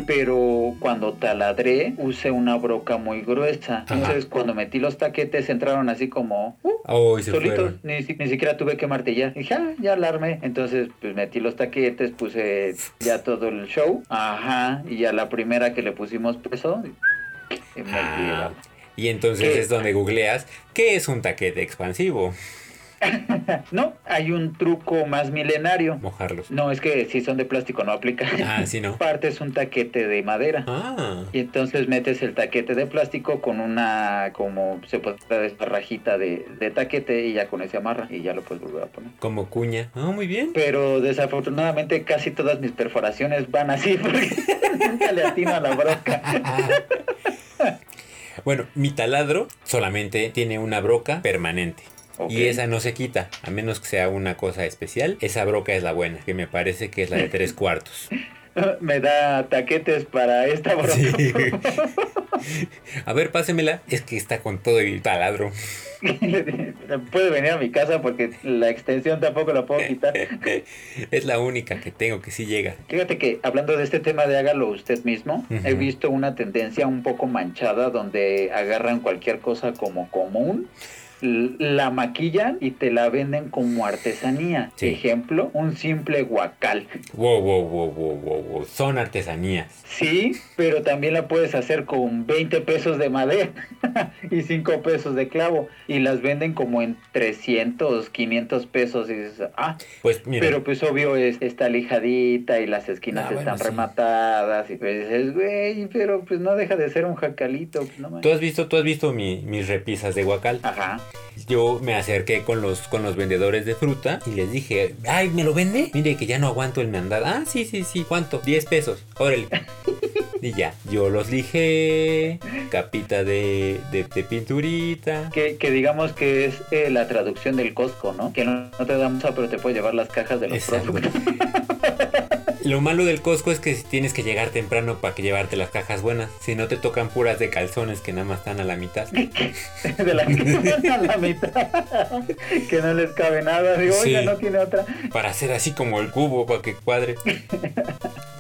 pero 0.07 0.75
cuando 0.81 1.15
taladré 1.15 1.95
usé 1.99 2.31
una 2.31 2.57
broca 2.57 2.97
muy 2.99 3.23
gruesa. 3.23 3.85
Ajá. 3.87 3.95
Entonces 3.95 4.27
cuando 4.27 4.55
metí 4.55 4.79
los 4.79 4.99
taquetes 4.99 5.49
entraron 5.49 5.89
así 5.89 6.09
como 6.09 6.59
uh, 6.63 6.71
Oh, 6.91 7.19
solitos, 7.21 7.75
ni, 7.83 7.99
ni 8.01 8.29
siquiera 8.29 8.57
tuve 8.57 8.77
que 8.77 8.87
martillar. 8.87 9.35
Dije, 9.35 9.55
ah, 9.55 9.73
ya 9.81 9.95
alarmé. 9.95 10.39
Entonces 10.43 10.89
pues 11.01 11.15
metí 11.15 11.41
los 11.41 11.57
taquetes, 11.57 12.11
puse 12.13 12.75
ya 13.01 13.23
todo 13.23 13.49
el 13.49 13.67
show. 13.67 14.03
Ajá, 14.09 14.83
y 14.89 14.99
ya 14.99 15.13
la 15.13 15.29
primera 15.29 15.75
que 15.75 15.83
le 15.83 15.93
pusimos 15.93 16.37
peso. 16.37 16.83
me 17.77 17.85
Ah. 17.93 18.51
Y 18.99 19.09
entonces 19.09 19.55
¿Qué? 19.55 19.61
es 19.61 19.69
donde 19.71 19.93
googleas 19.95 20.47
qué 20.75 20.97
es 20.97 21.09
un 21.09 21.23
taquete 21.23 21.63
expansivo. 21.63 22.35
No, 23.71 23.95
hay 24.07 24.33
un 24.33 24.55
truco 24.55 25.07
más 25.07 25.31
milenario. 25.31 25.99
Mojarlos. 26.03 26.51
No, 26.51 26.73
es 26.73 26.81
que 26.81 27.05
si 27.07 27.21
son 27.21 27.37
de 27.37 27.45
plástico 27.45 27.85
no 27.85 27.93
aplica. 27.93 28.27
Ah, 28.45 28.67
sí, 28.67 28.81
¿no? 28.81 28.97
Partes 28.99 29.41
un 29.41 29.53
taquete 29.53 30.09
de 30.09 30.23
madera. 30.25 30.65
Ah, 30.67 31.23
Y 31.33 31.39
entonces 31.39 31.87
metes 31.87 32.23
el 32.23 32.35
taquete 32.35 32.75
de 32.75 32.87
plástico 32.87 33.41
con 33.41 33.61
una, 33.61 34.31
como 34.33 34.81
se 34.89 34.99
puede 34.99 35.17
decir, 35.43 35.59
rajita 35.61 36.19
de, 36.19 36.45
de 36.59 36.71
taquete 36.73 37.27
y 37.27 37.35
ya 37.35 37.47
con 37.47 37.63
ese 37.63 37.77
amarra 37.77 38.09
y 38.11 38.23
ya 38.23 38.33
lo 38.35 38.43
puedes 38.43 38.63
volver 38.65 38.83
a 38.83 38.87
poner. 38.87 39.13
como 39.21 39.49
cuña. 39.49 39.91
Ah, 39.95 40.11
muy 40.13 40.27
bien. 40.27 40.51
Pero 40.53 41.01
desafortunadamente 41.01 42.03
casi 42.03 42.33
todas 42.33 42.59
mis 42.61 42.73
perforaciones 42.73 43.49
van 43.49 43.71
así 43.71 43.97
porque 44.03 44.29
nunca 44.91 45.13
le 45.13 45.25
atino 45.25 45.55
a 45.55 45.61
la 45.61 45.75
broca. 45.77 46.21
Bueno, 48.49 48.67
mi 48.75 48.91
taladro 48.93 49.47
solamente 49.63 50.31
tiene 50.31 50.59
una 50.59 50.81
broca 50.81 51.21
permanente. 51.21 51.83
Y 52.31 52.45
esa 52.45 52.67
no 52.67 52.81
se 52.81 52.95
quita, 52.95 53.29
a 53.43 53.51
menos 53.51 53.79
que 53.79 53.89
sea 53.89 54.09
una 54.09 54.39
cosa 54.39 54.65
especial. 54.65 55.19
Esa 55.21 55.45
broca 55.45 55.75
es 55.75 55.83
la 55.83 55.93
buena, 55.93 56.21
que 56.21 56.33
me 56.33 56.47
parece 56.47 56.89
que 56.89 57.03
es 57.03 57.11
la 57.11 57.19
de 57.19 57.29
tres 57.29 57.53
cuartos. 57.53 58.09
Me 58.81 59.01
da 59.01 59.49
taquetes 59.49 60.05
para 60.05 60.47
esta 60.47 60.75
broca. 60.75 60.93
Sí. 60.93 61.33
A 63.05 63.13
ver, 63.13 63.31
pásemela. 63.31 63.83
Es 63.89 64.03
que 64.03 64.17
está 64.17 64.41
con 64.41 64.59
todo 64.59 64.81
el 64.81 65.03
taladro. 65.03 65.51
Puede 67.11 67.31
venir 67.31 67.51
a 67.51 67.59
mi 67.59 67.71
casa 67.71 68.01
porque 68.01 68.31
la 68.45 68.71
extensión 68.71 69.21
tampoco 69.21 69.53
la 69.53 69.67
puedo 69.67 69.85
quitar. 69.87 70.15
Es 71.11 71.25
la 71.25 71.41
única 71.41 71.81
que 71.81 71.91
tengo 71.91 72.21
que 72.21 72.31
sí 72.31 72.47
llega. 72.47 72.77
Fíjate 72.89 73.19
que 73.19 73.41
hablando 73.43 73.77
de 73.77 73.83
este 73.83 73.99
tema 73.99 74.27
de 74.27 74.39
hágalo 74.39 74.69
usted 74.69 75.03
mismo, 75.05 75.45
he 75.65 75.75
visto 75.75 76.09
una 76.11 76.37
tendencia 76.37 76.87
un 76.87 77.03
poco 77.03 77.27
manchada 77.27 77.91
donde 77.91 78.53
agarran 78.55 79.01
cualquier 79.01 79.41
cosa 79.41 79.73
como 79.73 80.09
común, 80.11 80.69
la 81.21 81.91
maquillan 81.91 82.59
y 82.61 82.71
te 82.73 82.91
la 82.91 83.09
venden 83.09 83.49
como 83.49 83.87
artesanía. 83.87 84.71
Sí. 84.77 84.89
Ejemplo, 84.89 85.51
un 85.53 85.77
simple 85.77 86.23
guacal. 86.23 86.87
Wow, 87.15 87.41
wow, 87.41 87.63
wow, 87.69 87.91
wow, 87.93 88.15
wow, 88.17 88.43
wow. 88.43 88.65
Son 88.65 88.99
artesanías. 88.99 89.83
Sí, 89.87 90.33
pero 90.57 90.83
también 90.83 91.15
la 91.15 91.29
puedes 91.29 91.55
hacer 91.55 91.85
con 91.85 92.27
20 92.27 92.61
pesos 92.61 92.99
de 92.99 93.11
madera 93.11 93.51
y 94.31 94.43
5 94.43 94.83
pesos 94.83 95.15
de 95.15 95.29
clavo 95.29 95.69
y 95.89 95.99
las 96.01 96.21
venden 96.23 96.53
como 96.55 96.83
en 96.83 96.97
300, 97.13 98.11
500 98.11 98.67
pesos 98.67 99.11
y 99.11 99.15
dices, 99.15 99.49
ah, 99.57 99.77
Pues 100.03 100.27
mira, 100.27 100.45
Pero 100.47 100.63
pues 100.65 100.83
obvio 100.83 101.17
es, 101.17 101.39
está 101.41 101.69
lijadita 101.69 102.61
y 102.61 102.67
las 102.67 102.89
esquinas 102.89 103.25
Ah, 103.25 103.35
bueno, 103.35 103.41
están 103.41 103.59
sí. 103.59 103.65
rematadas 103.65 104.71
y 104.71 104.77
pues 104.77 105.01
dices, 105.09 105.35
güey, 105.35 105.87
pero 105.89 106.25
pues 106.25 106.41
no 106.41 106.55
deja 106.55 106.77
de 106.77 106.89
ser 106.91 107.05
un 107.05 107.15
jacalito. 107.17 107.81
no 107.99 108.09
tú 108.09 108.15
manches". 108.15 108.35
has 108.35 108.41
visto, 108.41 108.69
tú 108.69 108.77
has 108.77 108.85
visto 108.85 109.13
mi- 109.13 109.43
mis 109.47 109.69
repisas 109.69 110.15
de 110.15 110.23
guacal. 110.25 110.61
Ajá. 110.63 111.01
Yo 111.47 111.79
me 111.83 111.95
acerqué 111.95 112.43
con 112.43 112.61
los, 112.61 112.81
con 112.89 113.03
los 113.03 113.17
vendedores 113.17 113.65
de 113.65 113.75
fruta 113.75 114.19
y 114.27 114.31
les 114.33 114.51
dije, 114.51 114.95
ay, 115.07 115.29
¿me 115.31 115.45
lo 115.45 115.55
vende? 115.55 115.91
Mire 115.95 116.17
que 116.17 116.27
ya 116.27 116.39
no 116.39 116.49
aguanto 116.49 116.81
el 116.81 116.89
mandado. 116.89 117.25
Ah, 117.27 117.45
sí, 117.47 117.65
sí, 117.65 117.85
sí. 117.85 118.05
¿Cuánto? 118.07 118.41
10 118.45 118.67
pesos. 118.67 119.03
Órale. 119.19 119.49
y 120.43 120.53
ya, 120.53 120.75
yo 120.91 121.09
los 121.09 121.31
lijé, 121.31 122.39
capita 122.71 123.25
de, 123.25 123.81
de, 123.93 124.05
de 124.05 124.23
pinturita. 124.25 125.31
Que, 125.33 125.57
que 125.57 125.71
digamos 125.71 126.13
que 126.13 126.47
es 126.47 126.55
eh, 126.71 126.91
la 126.91 127.09
traducción 127.09 127.57
del 127.57 127.73
Costco, 127.73 128.13
¿no? 128.13 128.33
Que 128.33 128.45
no, 128.45 128.71
no 128.79 128.87
te 128.87 128.97
da 128.99 129.09
mucha, 129.09 129.35
pero 129.35 129.49
te 129.49 129.59
puedes 129.59 129.77
llevar 129.77 129.95
las 129.95 130.09
cajas 130.09 130.41
de 130.41 130.49
los 130.49 130.59
Exacto. 130.59 130.93
productos. 130.93 131.23
Lo 132.69 132.83
malo 132.83 133.05
del 133.07 133.23
Costco 133.23 133.51
es 133.51 133.61
que 133.61 133.73
tienes 133.75 134.13
que 134.13 134.23
llegar 134.23 134.51
temprano 134.51 134.99
para 135.01 135.15
que 135.15 135.23
llevarte 135.23 135.57
las 135.57 135.71
cajas 135.71 136.03
buenas. 136.03 136.29
Si 136.41 136.55
no 136.55 136.69
te 136.69 136.77
tocan 136.77 137.09
puras 137.09 137.39
de 137.39 137.49
calzones 137.49 138.01
que 138.01 138.13
nada 138.13 138.27
más 138.27 138.41
están 138.41 138.61
a 138.61 138.65
la 138.65 138.77
mitad. 138.77 139.07
de 139.13 140.15
la, 140.15 140.25
a 140.25 140.99
la 140.99 141.17
mitad. 141.17 141.51
que 142.69 142.83
no 142.83 142.93
les 142.93 143.11
cabe 143.13 143.43
nada. 143.43 143.77
Digo, 143.79 143.95
oiga, 144.03 144.21
Sí. 144.21 144.27
no 144.27 144.37
tiene 144.37 144.59
otra. 144.59 144.85
para 145.13 145.31
hacer 145.31 145.53
así 145.53 145.71
como 145.73 146.01
el 146.01 146.11
cubo 146.11 146.45
para 146.45 146.61
que 146.61 146.75
cuadre. 146.75 147.15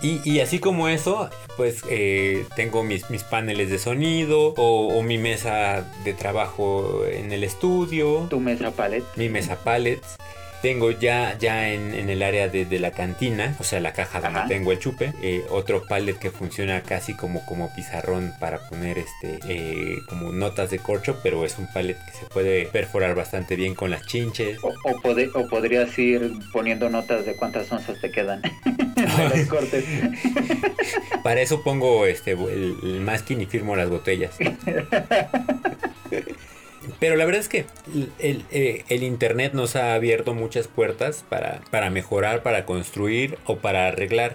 Y, 0.02 0.20
y 0.30 0.40
así 0.40 0.58
como 0.58 0.88
eso, 0.88 1.30
pues 1.56 1.82
eh, 1.88 2.44
tengo 2.54 2.85
mis, 2.85 3.08
mis 3.11 3.25
paneles 3.25 3.70
de 3.70 3.78
sonido 3.78 4.54
o, 4.56 4.88
o 4.97 5.02
mi 5.02 5.16
mesa 5.18 5.85
de 6.04 6.12
trabajo 6.12 7.02
en 7.11 7.32
el 7.32 7.44
estudio, 7.44 8.26
Tu 8.28 8.38
mesa 8.40 8.70
palet. 8.73 9.04
mi 9.16 9.28
mesa 9.28 9.56
pallets. 9.56 10.16
Tengo 10.62 10.90
ya, 10.90 11.36
ya 11.38 11.68
en, 11.72 11.94
en 11.94 12.10
el 12.10 12.20
área 12.22 12.48
de, 12.48 12.64
de 12.64 12.80
la 12.80 12.90
cantina, 12.90 13.54
o 13.60 13.64
sea, 13.64 13.78
la 13.78 13.92
caja 13.92 14.20
donde 14.20 14.40
Ajá. 14.40 14.48
tengo 14.48 14.72
el 14.72 14.80
chupe, 14.80 15.12
eh, 15.22 15.44
otro 15.50 15.84
pallet 15.86 16.14
que 16.18 16.32
funciona 16.32 16.82
casi 16.82 17.14
como, 17.14 17.46
como 17.46 17.72
pizarrón 17.76 18.32
para 18.40 18.58
poner 18.68 18.98
este 18.98 19.38
eh, 19.48 19.98
como 20.08 20.32
notas 20.32 20.70
de 20.70 20.80
corcho, 20.80 21.20
pero 21.22 21.44
es 21.44 21.58
un 21.58 21.68
pallet 21.72 21.96
que 22.04 22.10
se 22.12 22.26
puede 22.26 22.66
perforar 22.66 23.14
bastante 23.14 23.54
bien 23.54 23.76
con 23.76 23.90
las 23.90 24.04
chinches. 24.06 24.58
O, 24.64 24.68
o, 24.68 25.00
pode- 25.00 25.30
o 25.32 25.46
podrías 25.48 25.96
ir 25.96 26.32
poniendo 26.52 26.90
notas 26.90 27.24
de 27.24 27.34
cuántas 27.36 27.70
onzas 27.70 28.00
te 28.00 28.10
quedan 28.10 28.42
de 28.96 29.38
los 29.38 29.48
cortes. 29.48 29.84
Para 31.22 31.40
eso 31.40 31.62
pongo 31.62 32.04
este 32.06 32.32
el, 32.32 32.76
el 32.82 33.00
masking 33.00 33.40
y 33.42 33.46
firmo 33.46 33.76
las 33.76 33.88
botellas. 33.90 34.32
Pero 37.00 37.16
la 37.16 37.24
verdad 37.24 37.40
es 37.40 37.48
que 37.48 37.64
eh, 38.18 38.84
el 38.88 39.02
internet 39.02 39.52
nos 39.54 39.76
ha 39.76 39.94
abierto 39.94 40.34
muchas 40.34 40.66
puertas 40.66 41.24
para, 41.28 41.60
para 41.70 41.90
mejorar, 41.90 42.42
para 42.42 42.64
construir 42.64 43.38
o 43.46 43.58
para 43.58 43.86
arreglar. 43.86 44.34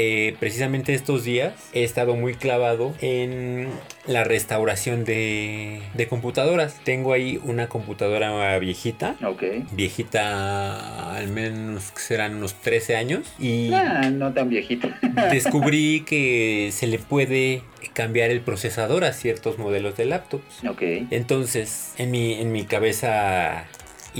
Eh, 0.00 0.36
precisamente 0.38 0.94
estos 0.94 1.24
días 1.24 1.54
he 1.72 1.82
estado 1.82 2.14
muy 2.14 2.34
clavado 2.34 2.94
en 3.00 3.68
la 4.06 4.22
restauración 4.22 5.04
de, 5.04 5.80
de 5.94 6.06
computadoras. 6.06 6.76
Tengo 6.84 7.12
ahí 7.12 7.40
una 7.42 7.68
computadora 7.68 8.56
viejita. 8.60 9.16
Ok. 9.26 9.42
Viejita 9.72 11.16
al 11.16 11.28
menos 11.28 11.90
que 11.90 12.00
serán 12.00 12.36
unos 12.36 12.54
13 12.54 12.94
años. 12.96 13.26
Y 13.38 13.72
Ah, 13.72 14.08
no 14.10 14.32
tan 14.32 14.48
viejita. 14.48 14.98
descubrí 15.32 16.04
que 16.06 16.70
se 16.72 16.86
le 16.86 16.98
puede 16.98 17.62
cambiar 17.92 18.30
el 18.30 18.40
procesador 18.40 19.04
a 19.04 19.12
ciertos 19.12 19.58
modelos 19.58 19.96
de 19.96 20.04
laptops. 20.04 20.64
ok. 20.68 20.82
Entonces, 21.10 21.94
en 21.98 22.10
mi, 22.12 22.34
en 22.34 22.52
mi 22.52 22.64
cabeza 22.64 23.66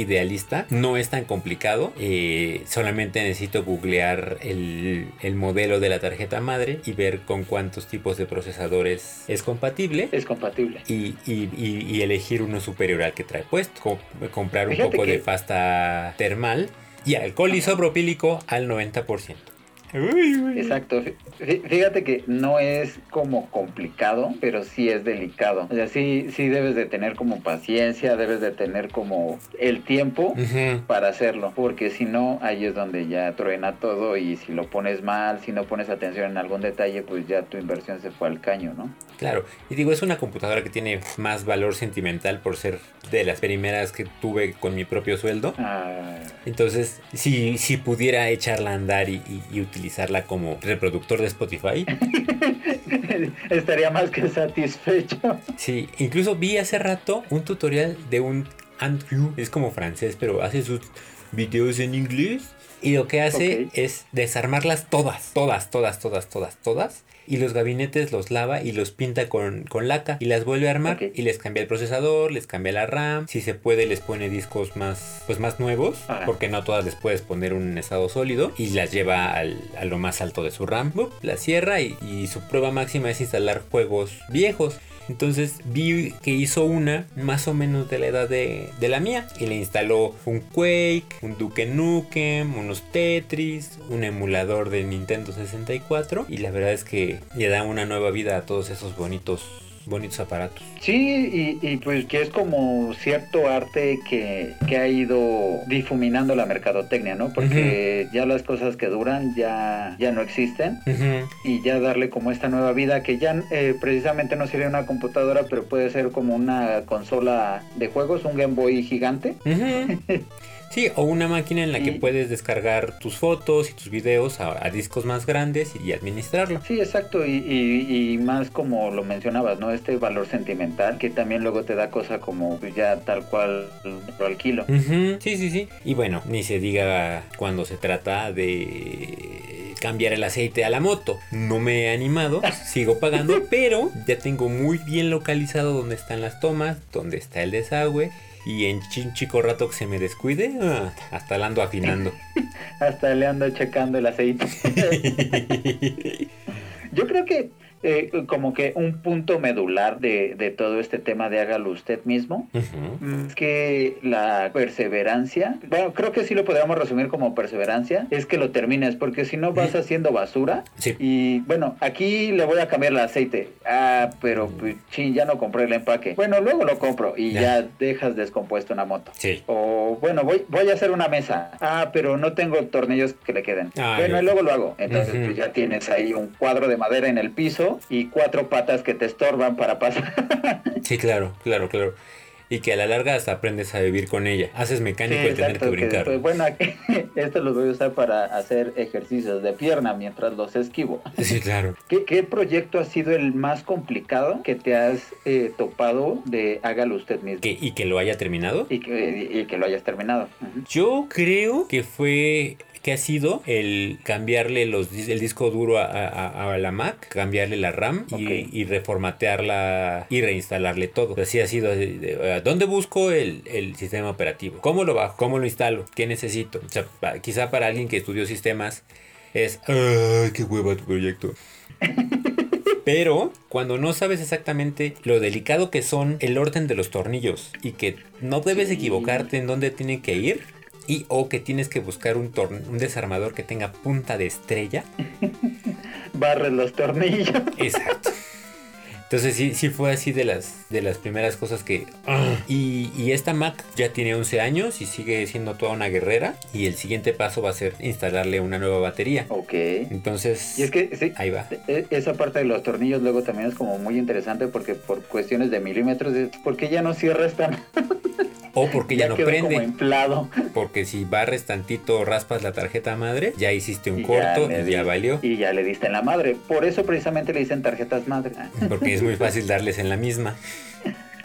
idealista, 0.00 0.66
no 0.70 0.96
es 0.96 1.08
tan 1.10 1.24
complicado. 1.24 1.92
eh, 1.98 2.62
solamente 2.66 3.22
necesito 3.22 3.64
googlear 3.64 4.38
el, 4.42 5.08
el 5.22 5.34
modelo 5.34 5.80
de 5.80 5.88
la 5.88 5.98
tarjeta 6.00 6.40
madre 6.40 6.80
y 6.86 6.92
ver 6.92 7.20
con 7.20 7.44
cuántos 7.44 7.86
tipos 7.86 8.16
de 8.16 8.26
procesadores 8.26 9.24
es 9.28 9.42
compatible. 9.42 10.08
Es 10.12 10.24
compatible. 10.24 10.80
Y, 10.88 11.14
y- 11.26 11.50
y- 11.56 11.86
y 11.90 12.02
elegir 12.02 12.42
uno 12.42 12.60
superior 12.60 13.02
al 13.02 13.12
que 13.14 13.24
trae 13.24 13.42
puesto. 13.42 13.80
Co- 13.80 13.98
comprar 14.30 14.68
un 14.68 14.74
Fíjate 14.76 14.90
poco 14.90 15.06
de 15.06 15.18
pasta 15.18 16.14
termal 16.18 16.70
y 17.04 17.14
alcohol 17.14 17.54
isopropílico 17.54 18.40
al 18.46 18.68
90%. 18.68 19.34
Uy, 19.94 20.36
uy. 20.36 20.58
Exacto. 20.60 21.02
Fí- 21.02 21.14
fí- 21.40 21.62
Fíjate 21.68 22.04
que 22.04 22.22
no 22.26 22.58
es 22.58 22.98
como 23.10 23.48
complicado, 23.50 24.34
pero 24.40 24.62
sí 24.64 24.88
es 24.90 25.04
delicado. 25.04 25.66
O 25.70 25.74
sea, 25.74 25.86
sí, 25.88 26.28
sí 26.34 26.48
debes 26.48 26.74
de 26.74 26.84
tener 26.86 27.14
como 27.14 27.42
paciencia, 27.42 28.16
debes 28.16 28.40
de 28.40 28.50
tener 28.50 28.88
como 28.90 29.38
el 29.58 29.82
tiempo 29.82 30.34
para 30.86 31.08
hacerlo, 31.08 31.52
porque 31.56 31.90
si 31.90 32.04
no, 32.04 32.38
ahí 32.42 32.64
es 32.66 32.74
donde 32.74 33.08
ya 33.08 33.32
truena 33.34 33.72
todo 33.76 34.16
y 34.16 34.36
si 34.36 34.52
lo 34.52 34.64
pones 34.68 35.02
mal, 35.02 35.40
si 35.40 35.52
no 35.52 35.64
pones 35.64 35.88
atención 35.88 36.30
en 36.32 36.36
algún 36.38 36.60
detalle, 36.60 37.02
pues 37.02 37.26
ya 37.26 37.42
tu 37.42 37.56
inversión 37.56 38.00
se 38.02 38.10
fue 38.10 38.28
al 38.28 38.40
caño, 38.40 38.74
¿no? 38.76 38.90
Claro, 39.18 39.44
y 39.68 39.74
digo, 39.74 39.90
es 39.90 40.02
una 40.02 40.16
computadora 40.18 40.62
que 40.62 40.70
tiene 40.70 41.00
más 41.16 41.44
valor 41.44 41.74
sentimental 41.74 42.40
por 42.40 42.56
ser 42.56 42.78
de 43.10 43.24
las 43.24 43.40
primeras 43.40 43.90
que 43.90 44.04
tuve 44.20 44.52
con 44.52 44.74
mi 44.76 44.84
propio 44.84 45.16
sueldo. 45.16 45.54
Ah, 45.58 46.18
Entonces, 46.46 47.00
si, 47.14 47.58
si 47.58 47.78
pudiera 47.78 48.28
echarla 48.28 48.70
a 48.70 48.74
andar 48.74 49.08
y, 49.08 49.14
y- 49.28 49.42
y 49.50 49.60
utilizarla 49.60 49.77
como 50.26 50.58
reproductor 50.60 51.20
de 51.20 51.26
Spotify, 51.26 51.86
estaría 53.50 53.90
más 53.90 54.10
que 54.10 54.28
satisfecho. 54.28 55.18
sí, 55.56 55.88
incluso 55.98 56.36
vi 56.36 56.58
hace 56.58 56.78
rato 56.78 57.24
un 57.30 57.42
tutorial 57.44 57.96
de 58.10 58.20
un 58.20 58.48
Andrew, 58.78 59.32
es 59.36 59.50
como 59.50 59.70
francés, 59.70 60.16
pero 60.18 60.42
hace 60.42 60.62
sus 60.62 60.80
videos 61.32 61.78
en 61.78 61.94
inglés. 61.94 62.54
Y 62.80 62.94
lo 62.94 63.08
que 63.08 63.22
hace 63.22 63.68
es 63.72 64.06
desarmarlas 64.12 64.88
todas, 64.88 65.32
todas, 65.34 65.70
todas, 65.70 65.98
todas, 65.98 66.28
todas, 66.28 66.56
todas. 66.56 67.04
Y 67.28 67.36
los 67.36 67.52
gabinetes 67.52 68.10
los 68.10 68.30
lava 68.30 68.62
y 68.62 68.72
los 68.72 68.90
pinta 68.90 69.28
con, 69.28 69.64
con 69.64 69.86
laca 69.86 70.16
y 70.18 70.24
las 70.24 70.44
vuelve 70.44 70.68
a 70.68 70.70
armar 70.70 70.98
y 71.14 71.22
les 71.22 71.38
cambia 71.38 71.60
el 71.60 71.68
procesador, 71.68 72.32
les 72.32 72.46
cambia 72.46 72.72
la 72.72 72.86
RAM. 72.86 73.28
Si 73.28 73.40
se 73.42 73.54
puede, 73.54 73.86
les 73.86 74.00
pone 74.00 74.30
discos 74.30 74.76
más, 74.76 75.22
pues 75.26 75.38
más 75.38 75.60
nuevos, 75.60 75.98
porque 76.26 76.48
no 76.48 76.64
todas 76.64 76.84
les 76.84 76.94
puedes 76.94 77.20
poner 77.20 77.52
un 77.52 77.76
estado 77.76 78.08
sólido 78.08 78.52
y 78.56 78.70
las 78.70 78.92
lleva 78.92 79.30
al- 79.32 79.60
a 79.78 79.84
lo 79.84 79.98
más 79.98 80.20
alto 80.22 80.42
de 80.42 80.50
su 80.50 80.64
RAM. 80.66 80.92
Bup, 80.94 81.12
la 81.22 81.36
cierra 81.36 81.80
y, 81.80 81.96
y 82.00 82.26
su 82.28 82.40
prueba 82.48 82.70
máxima 82.70 83.10
es 83.10 83.20
instalar 83.20 83.62
juegos 83.70 84.12
viejos. 84.30 84.78
Entonces 85.08 85.60
vi 85.64 86.12
que 86.22 86.30
hizo 86.30 86.64
una 86.64 87.06
más 87.16 87.48
o 87.48 87.54
menos 87.54 87.88
de 87.88 87.98
la 87.98 88.06
edad 88.06 88.28
de, 88.28 88.70
la 88.80 89.00
mía 89.00 89.26
y 89.38 89.46
le 89.46 89.56
instaló 89.56 90.14
un 90.24 90.40
Quake, 90.40 91.16
un 91.22 91.36
Duke 91.38 91.66
Nukem, 91.66 92.56
unos 92.56 92.82
Tetris, 92.90 93.78
un 93.90 94.04
emulador 94.04 94.70
de 94.70 94.84
Nintendo 94.84 95.32
64 95.32 96.26
y 96.28 96.38
la 96.38 96.50
verdad 96.50 96.72
es 96.72 96.84
que 96.84 97.20
le 97.36 97.48
da 97.48 97.62
una 97.64 97.84
nueva 97.84 98.10
vida 98.10 98.36
a 98.36 98.42
todos 98.42 98.70
esos 98.70 98.96
bonitos 98.96 99.67
bonitos 99.88 100.20
aparatos. 100.20 100.62
Sí, 100.80 101.58
y, 101.62 101.66
y 101.66 101.76
pues 101.78 102.06
que 102.06 102.22
es 102.22 102.30
como 102.30 102.94
cierto 102.94 103.48
arte 103.48 103.98
que, 104.08 104.54
que 104.68 104.76
ha 104.76 104.88
ido 104.88 105.60
difuminando 105.66 106.34
la 106.34 106.46
mercadotecnia, 106.46 107.14
¿no? 107.14 107.32
Porque 107.32 108.08
ya 108.12 108.26
las 108.26 108.42
cosas 108.42 108.76
que 108.76 108.86
duran 108.86 109.34
ya, 109.34 109.96
ya 109.98 110.12
no 110.12 110.20
existen 110.20 110.80
y 111.44 111.62
ya 111.62 111.80
darle 111.80 112.10
como 112.10 112.30
esta 112.30 112.48
nueva 112.48 112.72
vida 112.72 113.02
que 113.02 113.18
ya 113.18 113.42
eh, 113.50 113.74
precisamente 113.80 114.36
no 114.36 114.46
sería 114.46 114.68
una 114.68 114.86
computadora, 114.86 115.44
pero 115.48 115.64
puede 115.64 115.90
ser 115.90 116.10
como 116.10 116.34
una 116.34 116.82
consola 116.86 117.62
de 117.76 117.88
juegos, 117.88 118.24
un 118.24 118.36
Game 118.36 118.54
Boy 118.54 118.82
gigante. 118.82 119.36
Ujú. 119.44 120.00
Sí, 120.70 120.88
o 120.96 121.02
una 121.02 121.28
máquina 121.28 121.62
en 121.64 121.72
la 121.72 121.80
que 121.80 121.90
Y- 121.92 121.98
puedes 121.98 122.28
descargar 122.30 122.98
tus 122.98 123.16
fotos 123.16 123.70
y 123.70 123.72
tus 123.72 123.90
videos 123.90 124.40
a, 124.40 124.64
a 124.64 124.70
discos 124.70 125.04
más 125.04 125.26
grandes 125.26 125.72
y 125.82 125.92
administrarlo. 125.92 126.60
Sí, 126.66 126.78
exacto, 126.80 127.24
y, 127.26 127.36
y- 127.36 128.12
y 128.12 128.18
más 128.18 128.50
como 128.50 128.90
lo 128.90 129.02
mencionabas, 129.02 129.58
¿no? 129.58 129.70
Este 129.72 129.96
valor 129.96 130.26
sentimental 130.28 130.98
que 130.98 131.10
también 131.10 131.42
luego 131.42 131.64
te 131.64 131.74
da 131.74 131.90
cosa 131.90 132.18
como 132.20 132.60
ya 132.76 132.96
tal 133.00 133.24
cual 133.24 133.68
lo 134.18 134.26
alquilo. 134.26 134.64
Ujú, 134.68 135.16
Sí, 135.20 135.36
sí, 135.36 135.50
sí. 135.50 135.68
Y 135.84 135.94
bueno, 135.94 136.22
ni 136.26 136.42
se 136.42 136.58
diga 136.60 137.24
cuando 137.36 137.64
se 137.64 137.76
trata 137.76 138.30
de 138.32 139.74
cambiar 139.80 140.12
el 140.12 140.24
aceite 140.24 140.64
a 140.64 140.70
la 140.70 140.80
moto. 140.80 141.18
No 141.30 141.58
me 141.60 141.84
he 141.84 141.90
animado, 141.90 142.42
sigo 142.66 142.98
pagando, 142.98 143.44
pero 143.50 143.90
ya 144.06 144.18
tengo 144.18 144.48
muy 144.48 144.78
bien 144.78 145.10
localizado 145.10 145.72
dónde 145.72 145.94
están 145.94 146.20
las 146.20 146.40
tomas, 146.40 146.76
dónde 146.92 147.16
está 147.16 147.42
el 147.42 147.50
desagüe. 147.52 148.10
Y 148.48 148.64
en 148.64 148.80
un 149.04 149.12
chico 149.12 149.42
rato 149.42 149.68
que 149.68 149.76
se 149.76 149.86
me 149.86 149.98
descuide, 149.98 150.54
ah, 150.62 150.94
hasta 151.10 151.36
la 151.36 151.48
ando 151.48 151.60
afinando. 151.60 152.14
Hasta 152.80 153.14
le 153.14 153.26
ando 153.26 153.50
checando 153.50 153.98
el 153.98 154.06
aceite. 154.06 154.46
Yo 156.92 157.06
creo 157.06 157.26
que 157.26 157.50
eh, 157.82 158.10
como 158.26 158.54
que 158.54 158.72
un 158.74 158.98
punto 159.02 159.38
medular 159.38 160.00
de, 160.00 160.34
de 160.36 160.50
todo 160.50 160.80
este 160.80 160.98
tema 160.98 161.28
de 161.30 161.40
hágalo 161.40 161.70
usted 161.70 162.00
mismo 162.04 162.48
Ujú. 162.52 163.26
es 163.28 163.34
que 163.34 163.98
la 164.02 164.50
perseverancia, 164.52 165.56
bueno, 165.68 165.92
creo 165.92 166.12
que 166.12 166.24
sí 166.24 166.34
lo 166.34 166.44
podríamos 166.44 166.78
resumir 166.78 167.08
como 167.08 167.34
perseverancia, 167.34 168.06
es 168.10 168.26
que 168.26 168.36
lo 168.38 168.50
termines, 168.50 168.96
porque 168.96 169.24
si 169.24 169.36
no 169.36 169.52
vas 169.52 169.74
haciendo 169.74 170.12
basura 170.12 170.64
Sí. 170.76 170.96
y 170.98 171.40
bueno, 171.40 171.76
aquí 171.80 172.32
le 172.32 172.44
voy 172.44 172.58
a 172.60 172.68
cambiar 172.68 172.92
el 172.92 172.98
aceite, 173.00 173.50
ah, 173.66 174.10
pero 174.20 174.48
pues, 174.48 174.76
chin, 174.90 175.14
ya 175.14 175.24
no 175.24 175.38
compré 175.38 175.64
el 175.64 175.72
empaque, 175.72 176.14
bueno, 176.14 176.40
luego 176.40 176.64
lo 176.64 176.78
compro 176.78 177.14
y 177.16 177.32
Ya. 177.32 177.40
ya, 177.40 177.66
dejas 177.78 178.16
descompuesto 178.16 178.72
una 178.72 178.84
moto. 178.84 179.12
Sí. 179.14 179.42
O 179.46 179.98
bueno, 180.00 180.22
voy, 180.24 180.44
voy 180.48 180.68
a 180.70 180.74
hacer 180.74 180.90
una 180.90 181.08
mesa. 181.08 181.50
Ah, 181.60 181.90
pero 181.92 182.16
no 182.16 182.32
tengo 182.32 182.56
tornillos 182.66 183.14
que 183.24 183.32
le 183.32 183.42
queden. 183.42 183.70
Ay. 183.76 183.96
bueno, 183.98 184.20
y 184.20 184.24
luego 184.24 184.42
lo 184.42 184.52
hago. 184.52 184.74
Entonces, 184.78 185.14
pues 185.24 185.36
ya 185.36 185.52
tienes 185.52 185.88
ahí 185.90 186.12
un 186.14 186.28
cuadro 186.38 186.68
de 186.68 186.76
madera 186.76 187.08
en 187.08 187.18
el 187.18 187.30
piso 187.30 187.67
y 187.88 188.06
cuatro 188.06 188.48
patas 188.48 188.82
que 188.82 188.94
te 188.94 189.04
estorban 189.06 189.56
para 189.56 189.78
pasar. 189.78 190.14
Sí, 190.82 190.96
claro, 190.96 191.32
claro, 191.42 191.68
claro. 191.68 191.94
Y 192.50 192.60
que 192.60 192.72
a 192.72 192.76
la 192.76 192.86
larga 192.86 193.14
hasta 193.14 193.32
aprendes 193.32 193.74
a 193.74 193.80
vivir 193.80 194.08
con 194.08 194.26
ella. 194.26 194.48
Haces 194.54 194.80
mecánico 194.80 195.20
Sí, 195.20 195.28
de 195.28 195.34
tener 195.34 195.52
que 195.58 195.64
que 195.66 195.70
brincar. 195.70 196.08
después, 196.08 196.20
bueno, 196.22 196.46
esto 197.14 197.42
los 197.42 197.54
voy 197.54 197.68
a 197.68 197.72
usar 197.72 197.92
para 197.92 198.24
hacer 198.24 198.72
ejercicios 198.76 199.42
de 199.42 199.52
pierna 199.52 199.92
mientras 199.92 200.32
los 200.34 200.56
esquivo. 200.56 201.02
Sí, 201.18 201.40
claro. 201.40 201.74
¿Qué, 201.88 202.04
qué 202.06 202.22
proyecto 202.22 202.78
ha 202.78 202.84
sido 202.86 203.12
el 203.14 203.34
más 203.34 203.62
complicado 203.64 204.40
que 204.42 204.54
te 204.54 204.74
has 204.76 205.12
eh, 205.26 205.52
topado 205.58 206.22
de 206.24 206.60
hágalo 206.62 206.94
usted 206.94 207.20
mismo? 207.20 207.42
Que- 207.42 207.58
y 207.60 207.72
que 207.72 207.84
lo 207.84 207.98
haya 207.98 208.16
terminado. 208.16 208.66
Y 208.70 208.80
que, 208.80 209.28
y 209.30 209.44
que 209.44 209.58
lo 209.58 209.66
hayas 209.66 209.82
terminado. 209.82 210.28
Yo 210.70 211.04
creo 211.10 211.68
que 211.68 211.82
fue 211.82 212.56
que 212.82 212.92
ha 212.92 212.96
sido 212.96 213.42
el 213.46 213.98
cambiarle 214.04 214.66
los 214.66 214.92
el 214.92 215.20
disco 215.20 215.50
duro 215.50 215.78
a, 215.78 215.84
a- 215.84 216.52
a 216.54 216.58
la 216.58 216.70
Mac, 216.72 217.08
cambiarle 217.08 217.56
la 217.56 217.72
RAM 217.72 218.06
y, 218.16 218.64
reformatearla 218.64 220.06
y 220.10 220.20
reinstalarle 220.20 220.88
todo. 220.88 221.20
Así 221.20 221.40
ha 221.40 221.46
sido. 221.46 221.72
eh, 221.74 222.40
¿Dónde 222.44 222.64
busco 222.64 223.10
el, 223.10 223.42
el 223.46 223.76
sistema 223.76 224.10
operativo? 224.10 224.58
¿Cómo 224.60 224.84
lo 224.84 224.94
bajo? 224.94 225.16
¿Cómo 225.16 225.38
lo 225.38 225.44
instalo? 225.44 225.84
¿Qué 225.94 226.06
necesito? 226.06 226.60
O 226.64 226.68
sea, 226.68 226.84
pa- 227.00 227.18
quizá 227.20 227.50
para 227.50 227.66
alguien 227.66 227.88
que 227.88 227.96
estudió 227.98 228.26
sistemas 228.26 228.84
es, 229.34 229.60
¡ay, 229.66 230.30
qué 230.32 230.44
hueva 230.44 230.74
tu 230.76 230.84
proyecto! 230.84 231.34
Pero 232.84 233.32
cuando 233.50 233.76
no 233.76 233.92
sabes 233.92 234.20
exactamente 234.20 234.94
lo 235.04 235.20
delicado 235.20 235.70
que 235.70 235.82
son 235.82 236.16
el 236.20 236.38
orden 236.38 236.66
de 236.66 236.74
los 236.74 236.90
tornillos 236.90 237.50
y 237.62 237.72
que 237.72 237.96
no 238.22 238.40
debes 238.40 238.70
equivocarte 238.70 239.36
en 239.36 239.46
dónde 239.46 239.70
tiene 239.70 240.00
que 240.00 240.14
ir 240.14 240.40
y 240.88 241.04
o 241.08 241.28
que 241.28 241.38
tienes 241.38 241.68
que 241.68 241.78
buscar 241.78 242.16
un, 242.16 242.32
torn- 242.32 242.66
un 242.68 242.78
desarmador 242.78 243.34
que 243.34 243.44
tenga 243.44 243.70
punta 243.70 244.18
de 244.18 244.26
estrella. 244.26 244.82
Barres 246.14 246.52
los 246.52 246.72
tornillos. 246.72 247.30
Exacto. 247.58 248.10
Entonces 249.04 249.36
sí, 249.36 249.54
sí 249.54 249.70
fue 249.70 249.90
así 249.92 250.12
de 250.12 250.26
las, 250.26 250.66
de 250.68 250.82
las 250.82 250.98
primeras 250.98 251.36
cosas 251.36 251.62
que... 251.62 251.86
Y, 252.46 252.90
y 252.94 253.12
esta 253.12 253.32
Mac 253.32 253.64
ya 253.74 253.90
tiene 253.90 254.14
11 254.14 254.42
años 254.42 254.82
y 254.82 254.86
sigue 254.86 255.26
siendo 255.26 255.54
toda 255.54 255.72
una 255.72 255.88
guerrera. 255.88 256.34
Y 256.52 256.66
el 256.66 256.74
siguiente 256.74 257.14
paso 257.14 257.40
va 257.40 257.48
a 257.48 257.54
ser 257.54 257.72
instalarle 257.80 258.40
una 258.40 258.58
nueva 258.58 258.80
batería. 258.80 259.24
Ok. 259.30 259.54
Entonces... 259.54 260.58
Y 260.58 260.62
es 260.64 260.70
que 260.70 260.94
sí, 260.94 261.12
Ahí 261.16 261.30
va. 261.30 261.46
e- 261.68 261.86
esa 261.88 262.12
parte 262.14 262.40
de 262.40 262.44
los 262.44 262.62
tornillos 262.62 263.00
luego 263.00 263.22
también 263.22 263.48
es 263.48 263.54
como 263.54 263.78
muy 263.78 263.96
interesante 263.96 264.46
porque 264.46 264.74
por 264.74 265.02
cuestiones 265.04 265.50
de 265.50 265.60
milímetros, 265.60 266.14
es 266.14 266.28
porque 266.44 266.68
ya 266.68 266.82
no 266.82 266.92
cierra 266.92 267.24
esta. 267.24 267.48
O 268.60 268.70
porque 268.70 268.96
ya, 268.96 269.08
no 269.08 269.14
prende. 269.16 269.54
como 269.54 269.62
inflado. 269.62 270.28
Porque 270.54 270.84
si 270.84 271.04
barres 271.04 271.44
tantito, 271.44 272.04
raspas 272.04 272.42
la 272.42 272.52
tarjeta 272.52 272.96
madre, 272.96 273.32
ya 273.36 273.52
hiciste 273.52 273.90
un 273.90 274.00
Y 274.00 274.02
ya 274.02 274.06
corto 274.34 274.48
le 274.48 274.62
y 274.68 274.70
ya 274.72 274.80
di- 274.82 274.86
valió. 274.86 275.18
Y 275.22 275.36
ya 275.36 275.52
le 275.52 275.62
diste 275.64 275.86
en 275.86 275.92
la 275.92 276.02
madre. 276.02 276.36
Por 276.48 276.64
eso 276.64 276.84
precisamente 276.84 277.32
le 277.32 277.40
dicen 277.40 277.62
tarjetas 277.62 278.06
madre. 278.08 278.32
Porque 278.68 278.94
es 278.94 279.02
muy 279.02 279.16
fácil 279.16 279.46
darles 279.46 279.78
en 279.78 279.88
la 279.88 279.96
misma. 279.96 280.36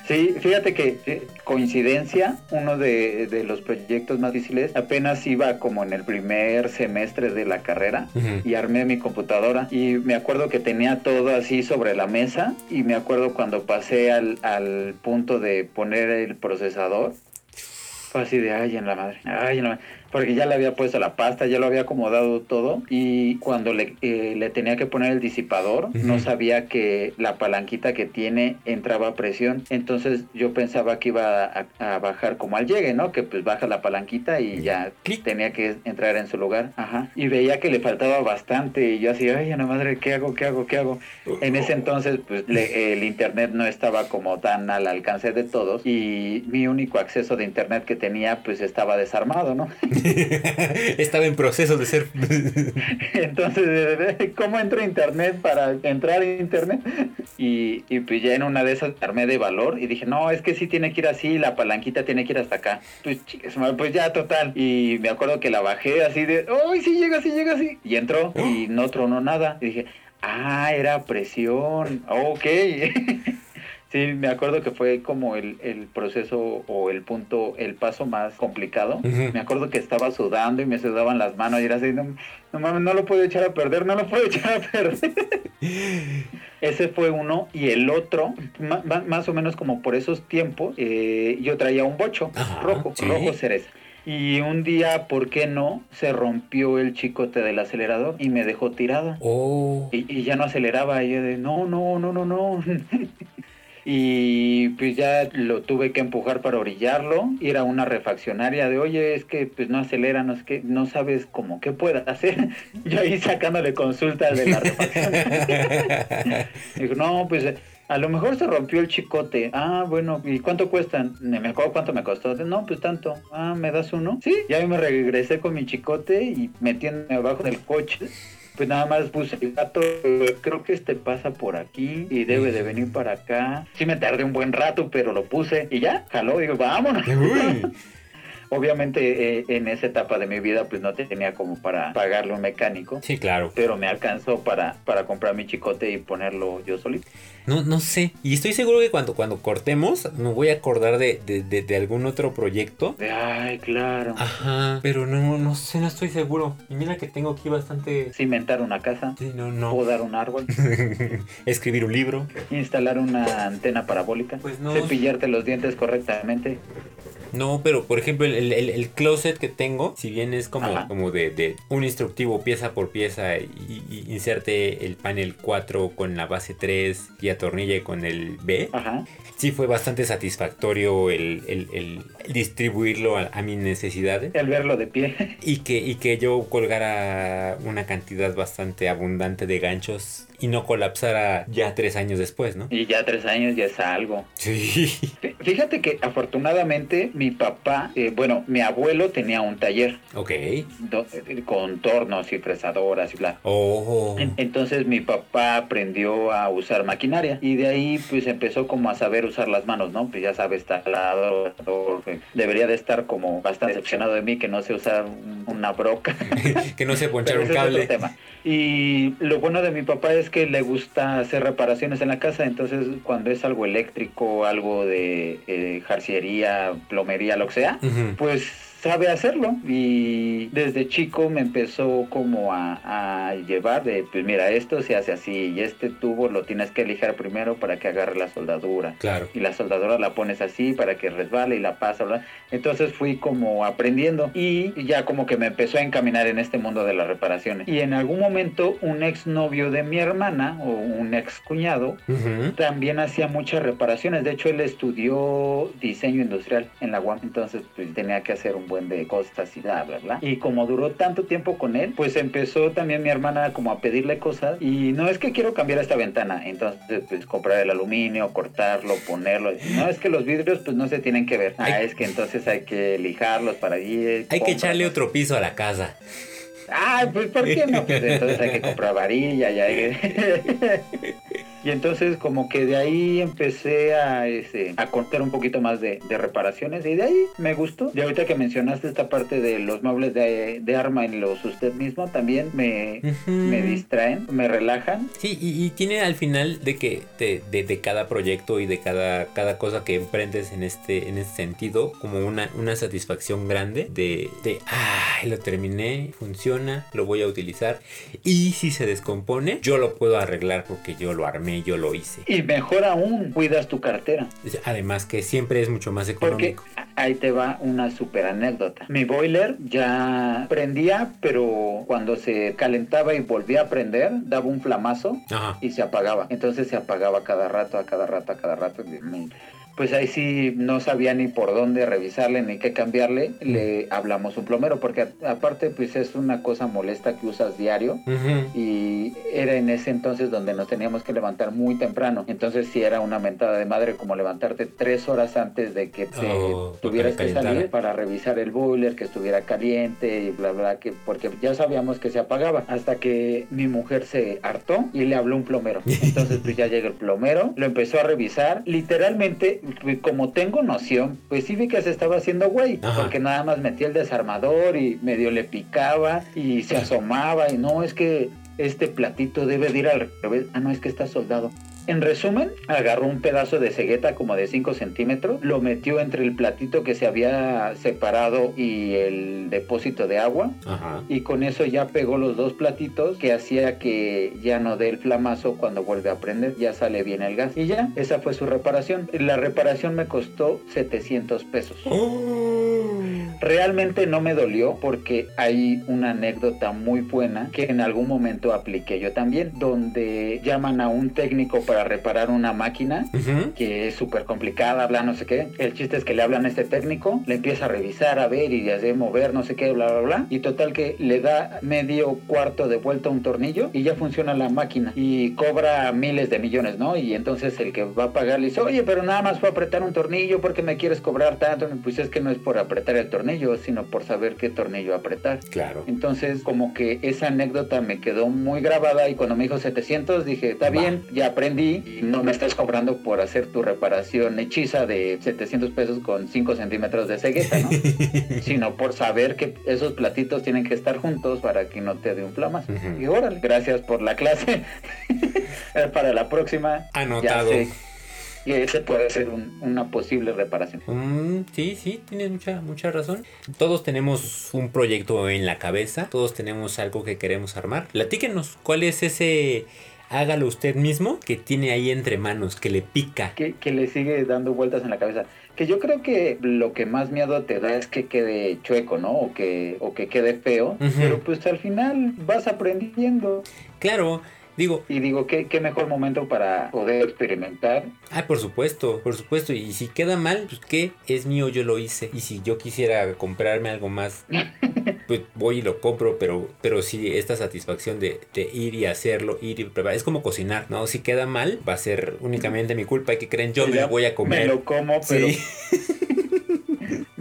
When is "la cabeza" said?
455.46-456.08, 464.90-465.25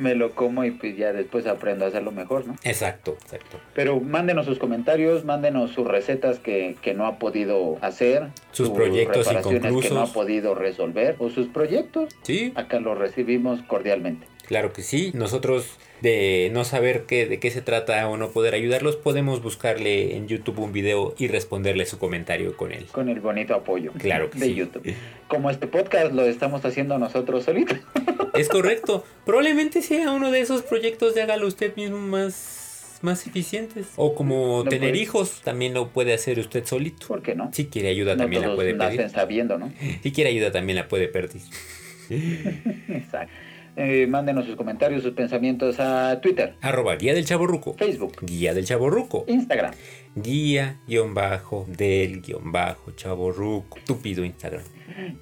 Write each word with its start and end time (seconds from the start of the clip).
Me 0.03 0.15
lo 0.15 0.35
como 0.35 0.65
y 0.65 0.73
pues 0.73 0.97
ya 0.97 1.12
después 1.12 1.47
aprendo 1.47 1.85
a 1.85 1.88
hacerlo 1.88 2.12
mejor, 2.12 2.47
¿no? 2.47 2.57
Exacto, 2.65 3.17
exacto. 3.23 3.59
Pero 3.75 4.01
mándenos 4.01 4.47
sus 4.47 4.59
comentarios, 4.59 5.25
mándenos 5.25 5.71
sus 5.71 5.87
recetas 5.87 6.38
que, 6.38 6.77
que 6.83 6.93
no 6.95 7.07
ha 7.07 7.19
podido 7.19 7.79
hacer. 7.81 8.29
Sus 8.51 8.71
proyectos 8.71 9.27
reparaciones 9.27 9.61
que 9.61 9.69
no 9.71 9.79
inconclusos. 9.79 10.11
ha 10.11 10.12
podido 10.12 10.55
resolver. 10.55 11.17
O 11.19 11.31
sus 11.31 11.47
proyectos. 11.47 12.15
Sí, 12.23 12.53
Acá 12.57 12.81
los 12.81 12.99
recibimos 12.99 13.62
cordialmente. 13.62 14.27
Claro 14.47 14.73
que 14.73 14.83
sí. 14.83 15.11
Nosotros 15.15 15.79
de 16.01 16.51
no 16.53 16.65
saber 16.65 17.05
qué, 17.07 17.27
de 17.27 17.39
qué 17.39 17.51
se 17.53 17.63
trata 17.63 18.09
o 18.09 18.17
no 18.17 18.31
poder 18.31 18.55
ayudarlos, 18.55 18.97
podemos 18.97 19.41
buscarle 19.41 20.17
en 20.17 20.27
YouTube 20.27 20.59
un 20.59 20.73
video 20.73 21.15
y 21.17 21.29
responderle 21.29 21.87
su 21.87 21.99
comentario 21.99 22.57
con 22.57 22.73
él. 22.73 22.87
con 22.91 23.09
el 23.09 23.21
bonito 23.21 23.55
apoyo 23.55 23.93
Claro 23.99 24.29
que 24.31 24.39
de 24.41 24.47
sí. 24.47 24.55
YouTube. 24.57 24.95
Como 25.29 25.49
este 25.49 25.69
podcast 25.69 26.13
lo 26.13 26.23
estamos 26.25 26.65
haciendo 26.65 26.99
nosotros 26.99 27.45
solitos. 27.45 27.79
Es 28.35 28.49
correcto. 28.49 29.05
Probablemente 29.27 29.83
sea 29.83 30.11
uno 30.11 30.31
de 30.31 30.41
esos 30.41 30.63
proyectos 30.63 31.15
de 31.15 31.21
hágalo 31.23 31.47
usted 31.47 31.77
mismo 31.77 31.99
más, 31.99 32.99
más 33.03 33.27
eficientes. 33.27 33.89
O 33.97 34.15
como 34.15 34.63
No 34.65 34.71
tener 34.71 34.91
puede. 34.93 35.03
hijos, 35.03 35.43
también 35.45 35.75
lo 35.75 35.91
puede 35.91 36.15
hacer 36.15 36.39
usted 36.39 36.65
solito. 36.65 37.07
¿Por 37.09 37.23
qué 37.23 37.35
no? 37.35 37.51
Si 37.53 37.67
quiere 37.67 37.89
ayuda, 37.91 38.15
no 38.15 38.23
también 38.23 38.41
la 38.43 38.55
puede 38.55 38.75
pedir. 38.75 38.79
nacen 39.01 39.11
sabiendo, 39.11 39.59
¿no? 39.59 39.71
Si 40.03 40.13
quiere 40.13 40.31
ayuda, 40.31 40.51
también 40.51 40.77
la 40.79 40.89
puede 40.89 41.09
pedir. 41.09 41.43
Exacto. 42.89 43.33
Eh, 43.75 44.07
mándenos 44.07 44.45
sus 44.45 44.57
comentarios, 44.57 45.03
sus 45.03 45.13
pensamientos 45.13 45.81
a 45.81 46.21
Twitter, 46.21 46.57
Arroba 46.61 46.95
guía 46.97 47.15
del 47.15 47.25
chaborruco. 47.25 47.75
Facebook, 47.75 48.17
Guía 48.21 48.53
del 48.53 48.67
chaborruco. 48.67 49.25
Instagram, 49.27 49.73
Guía 50.15 50.79
guion 50.87 51.15
bajo 51.15 51.67
del 51.69 52.21
guion 52.21 52.53
bajo 52.53 52.91
chaborruco. 52.93 53.79
Tupido 53.87 54.25
Instagram. 54.25 54.63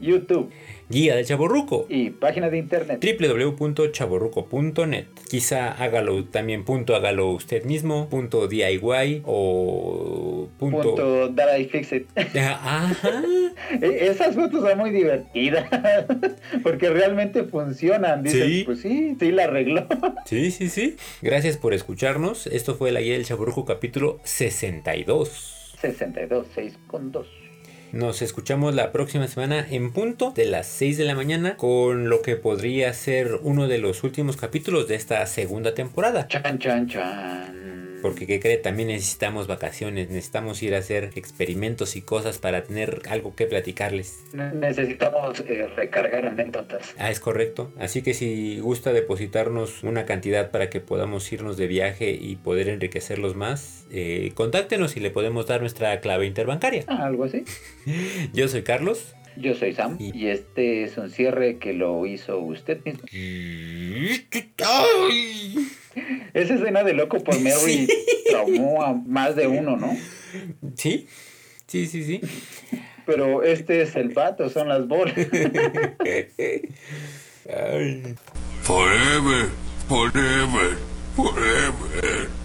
YouTube 0.01 0.51
Guía 0.89 1.15
del 1.17 1.25
chaborruco. 1.25 1.87
y 1.89 2.11
página 2.11 2.51
de 2.51 2.59
internet. 2.59 3.01
www.chaborruco.net 3.01 5.05
Quizá 5.29 5.71
hágalo 5.73 6.25
también 6.25 6.65
punto 6.65 6.97
hágalo 6.97 7.31
usted 7.31 7.65
mismo, 7.65 8.09
punto 8.09 8.49
DIY 8.49 9.23
o 9.25 10.49
punto... 10.59 10.81
Punto 10.83 11.33
That 11.35 11.57
I 11.59 11.65
Fix 11.67 11.93
It. 11.93 12.09
Ajá. 12.37 12.97
Esas 13.81 14.35
fotos 14.35 14.63
son 14.69 14.79
muy 14.79 14.91
divertidas 14.91 15.67
porque 16.65 16.91
realmente 16.91 17.45
funcionan. 17.45 18.23
Dicen, 18.25 18.49
Sí. 18.49 18.63
pues 18.65 18.81
sí, 18.81 19.17
sí 19.21 19.31
la 19.33 19.45
arregló. 19.45 19.87
Sí, 20.27 20.51
sí, 20.51 20.69
sí. 20.69 20.97
Gracias 21.23 21.57
por 21.57 21.73
escucharnos. 21.75 22.47
Esto 22.49 22.75
fue 22.75 22.91
la 22.93 23.01
guía 23.01 23.15
del 23.15 23.25
chaborruco 23.25 23.65
capítulo 23.65 24.21
62. 24.25 25.77
62, 25.81 26.47
6 26.55 26.79
con 26.87 27.11
2. 27.13 27.27
Nos 27.93 28.23
escuchamos 28.23 28.75
la 28.75 28.93
próxima 28.93 29.27
semana 29.27 29.67
en 29.69 29.93
punto 29.93 30.31
de 30.31 30.45
las 30.45 30.69
6 30.69 30.97
de 30.97 31.05
la 31.05 31.17
mañana 31.17 31.57
con 31.57 32.09
lo 32.09 32.23
que 32.23 32.37
podría 32.37 32.93
ser 32.93 33.41
uno 33.43 33.67
de 33.67 33.79
los 33.79 34.05
últimos 34.05 34.37
capítulos 34.37 34.87
de 34.87 34.95
esta 34.95 35.27
segunda 35.27 35.75
temporada. 35.75 36.29
Chan, 36.29 36.59
chan, 36.61 36.87
chan. 36.87 37.70
Porque, 38.03 38.27
¿qué 38.27 38.41
cree? 38.41 38.57
También 38.57 38.89
necesitamos 38.89 39.47
vacaciones, 39.47 40.09
necesitamos 40.09 40.63
ir 40.63 40.75
a 40.75 40.79
hacer 40.79 41.11
experimentos 41.15 41.97
y 41.97 42.03
cosas 42.03 42.39
para 42.39 42.65
tener 42.65 43.03
algo 43.09 43.35
que 43.35 43.47
platicarles. 43.47 44.25
Necesitamos 44.33 45.41
eh, 45.41 45.67
recargar 45.77 46.27
anécdotas. 46.27 46.95
Ah, 46.99 47.11
es 47.11 47.21
correcto. 47.21 47.73
Así 47.79 48.03
que 48.03 48.15
si 48.15 48.59
gusta 48.61 48.93
depositarnos 48.93 49.83
una 49.83 50.05
cantidad 50.07 50.51
para 50.51 50.71
que 50.71 50.81
podamos 50.81 51.31
irnos 51.33 51.57
de 51.57 51.67
viaje 51.67 52.11
y 52.11 52.37
poder 52.37 52.69
enriquecerlos 52.69 53.37
más, 53.37 53.87
eh, 53.91 54.33
contáctenos 54.35 54.97
y 54.97 55.01
le 55.01 55.11
podemos 55.11 55.47
dar 55.47 55.61
nuestra 55.61 56.01
clave 56.01 56.27
interbancaria. 56.27 56.85
Ah, 56.87 57.07
algo 57.07 57.25
así. 57.25 57.45
Yo 58.33 58.49
soy 58.49 58.63
Carlos. 58.63 59.15
Yo 59.37 59.55
soy 59.55 59.73
Sam 59.73 59.97
y 59.99 60.27
este 60.27 60.85
es 60.85 60.97
un 60.99 61.11
cierre 61.11 61.59
que 61.59 61.73
lo 61.73 62.07
hizo 62.07 62.39
usted 62.39 62.85
mismo. 62.85 63.03
Esa 66.35 66.55
escena 66.55 66.83
de 66.83 66.95
loco 66.95 67.23
por 67.23 67.39
Mary 67.41 67.89
traumó 68.29 68.83
a 68.83 68.93
más 68.95 69.37
de 69.37 69.47
uno, 69.47 69.77
¿no? 69.77 69.97
Sí, 70.77 71.07
sí, 71.67 71.87
sí, 71.87 72.05
sí. 72.05 72.21
Pero 73.07 73.43
este 73.43 73.83
es 73.83 73.97
el 73.97 74.13
pato, 74.13 74.49
son 74.51 74.69
las 74.69 74.87
bolas. 74.87 75.15
Forever, 78.63 79.49
forever, 79.89 80.77
forever. 81.17 82.40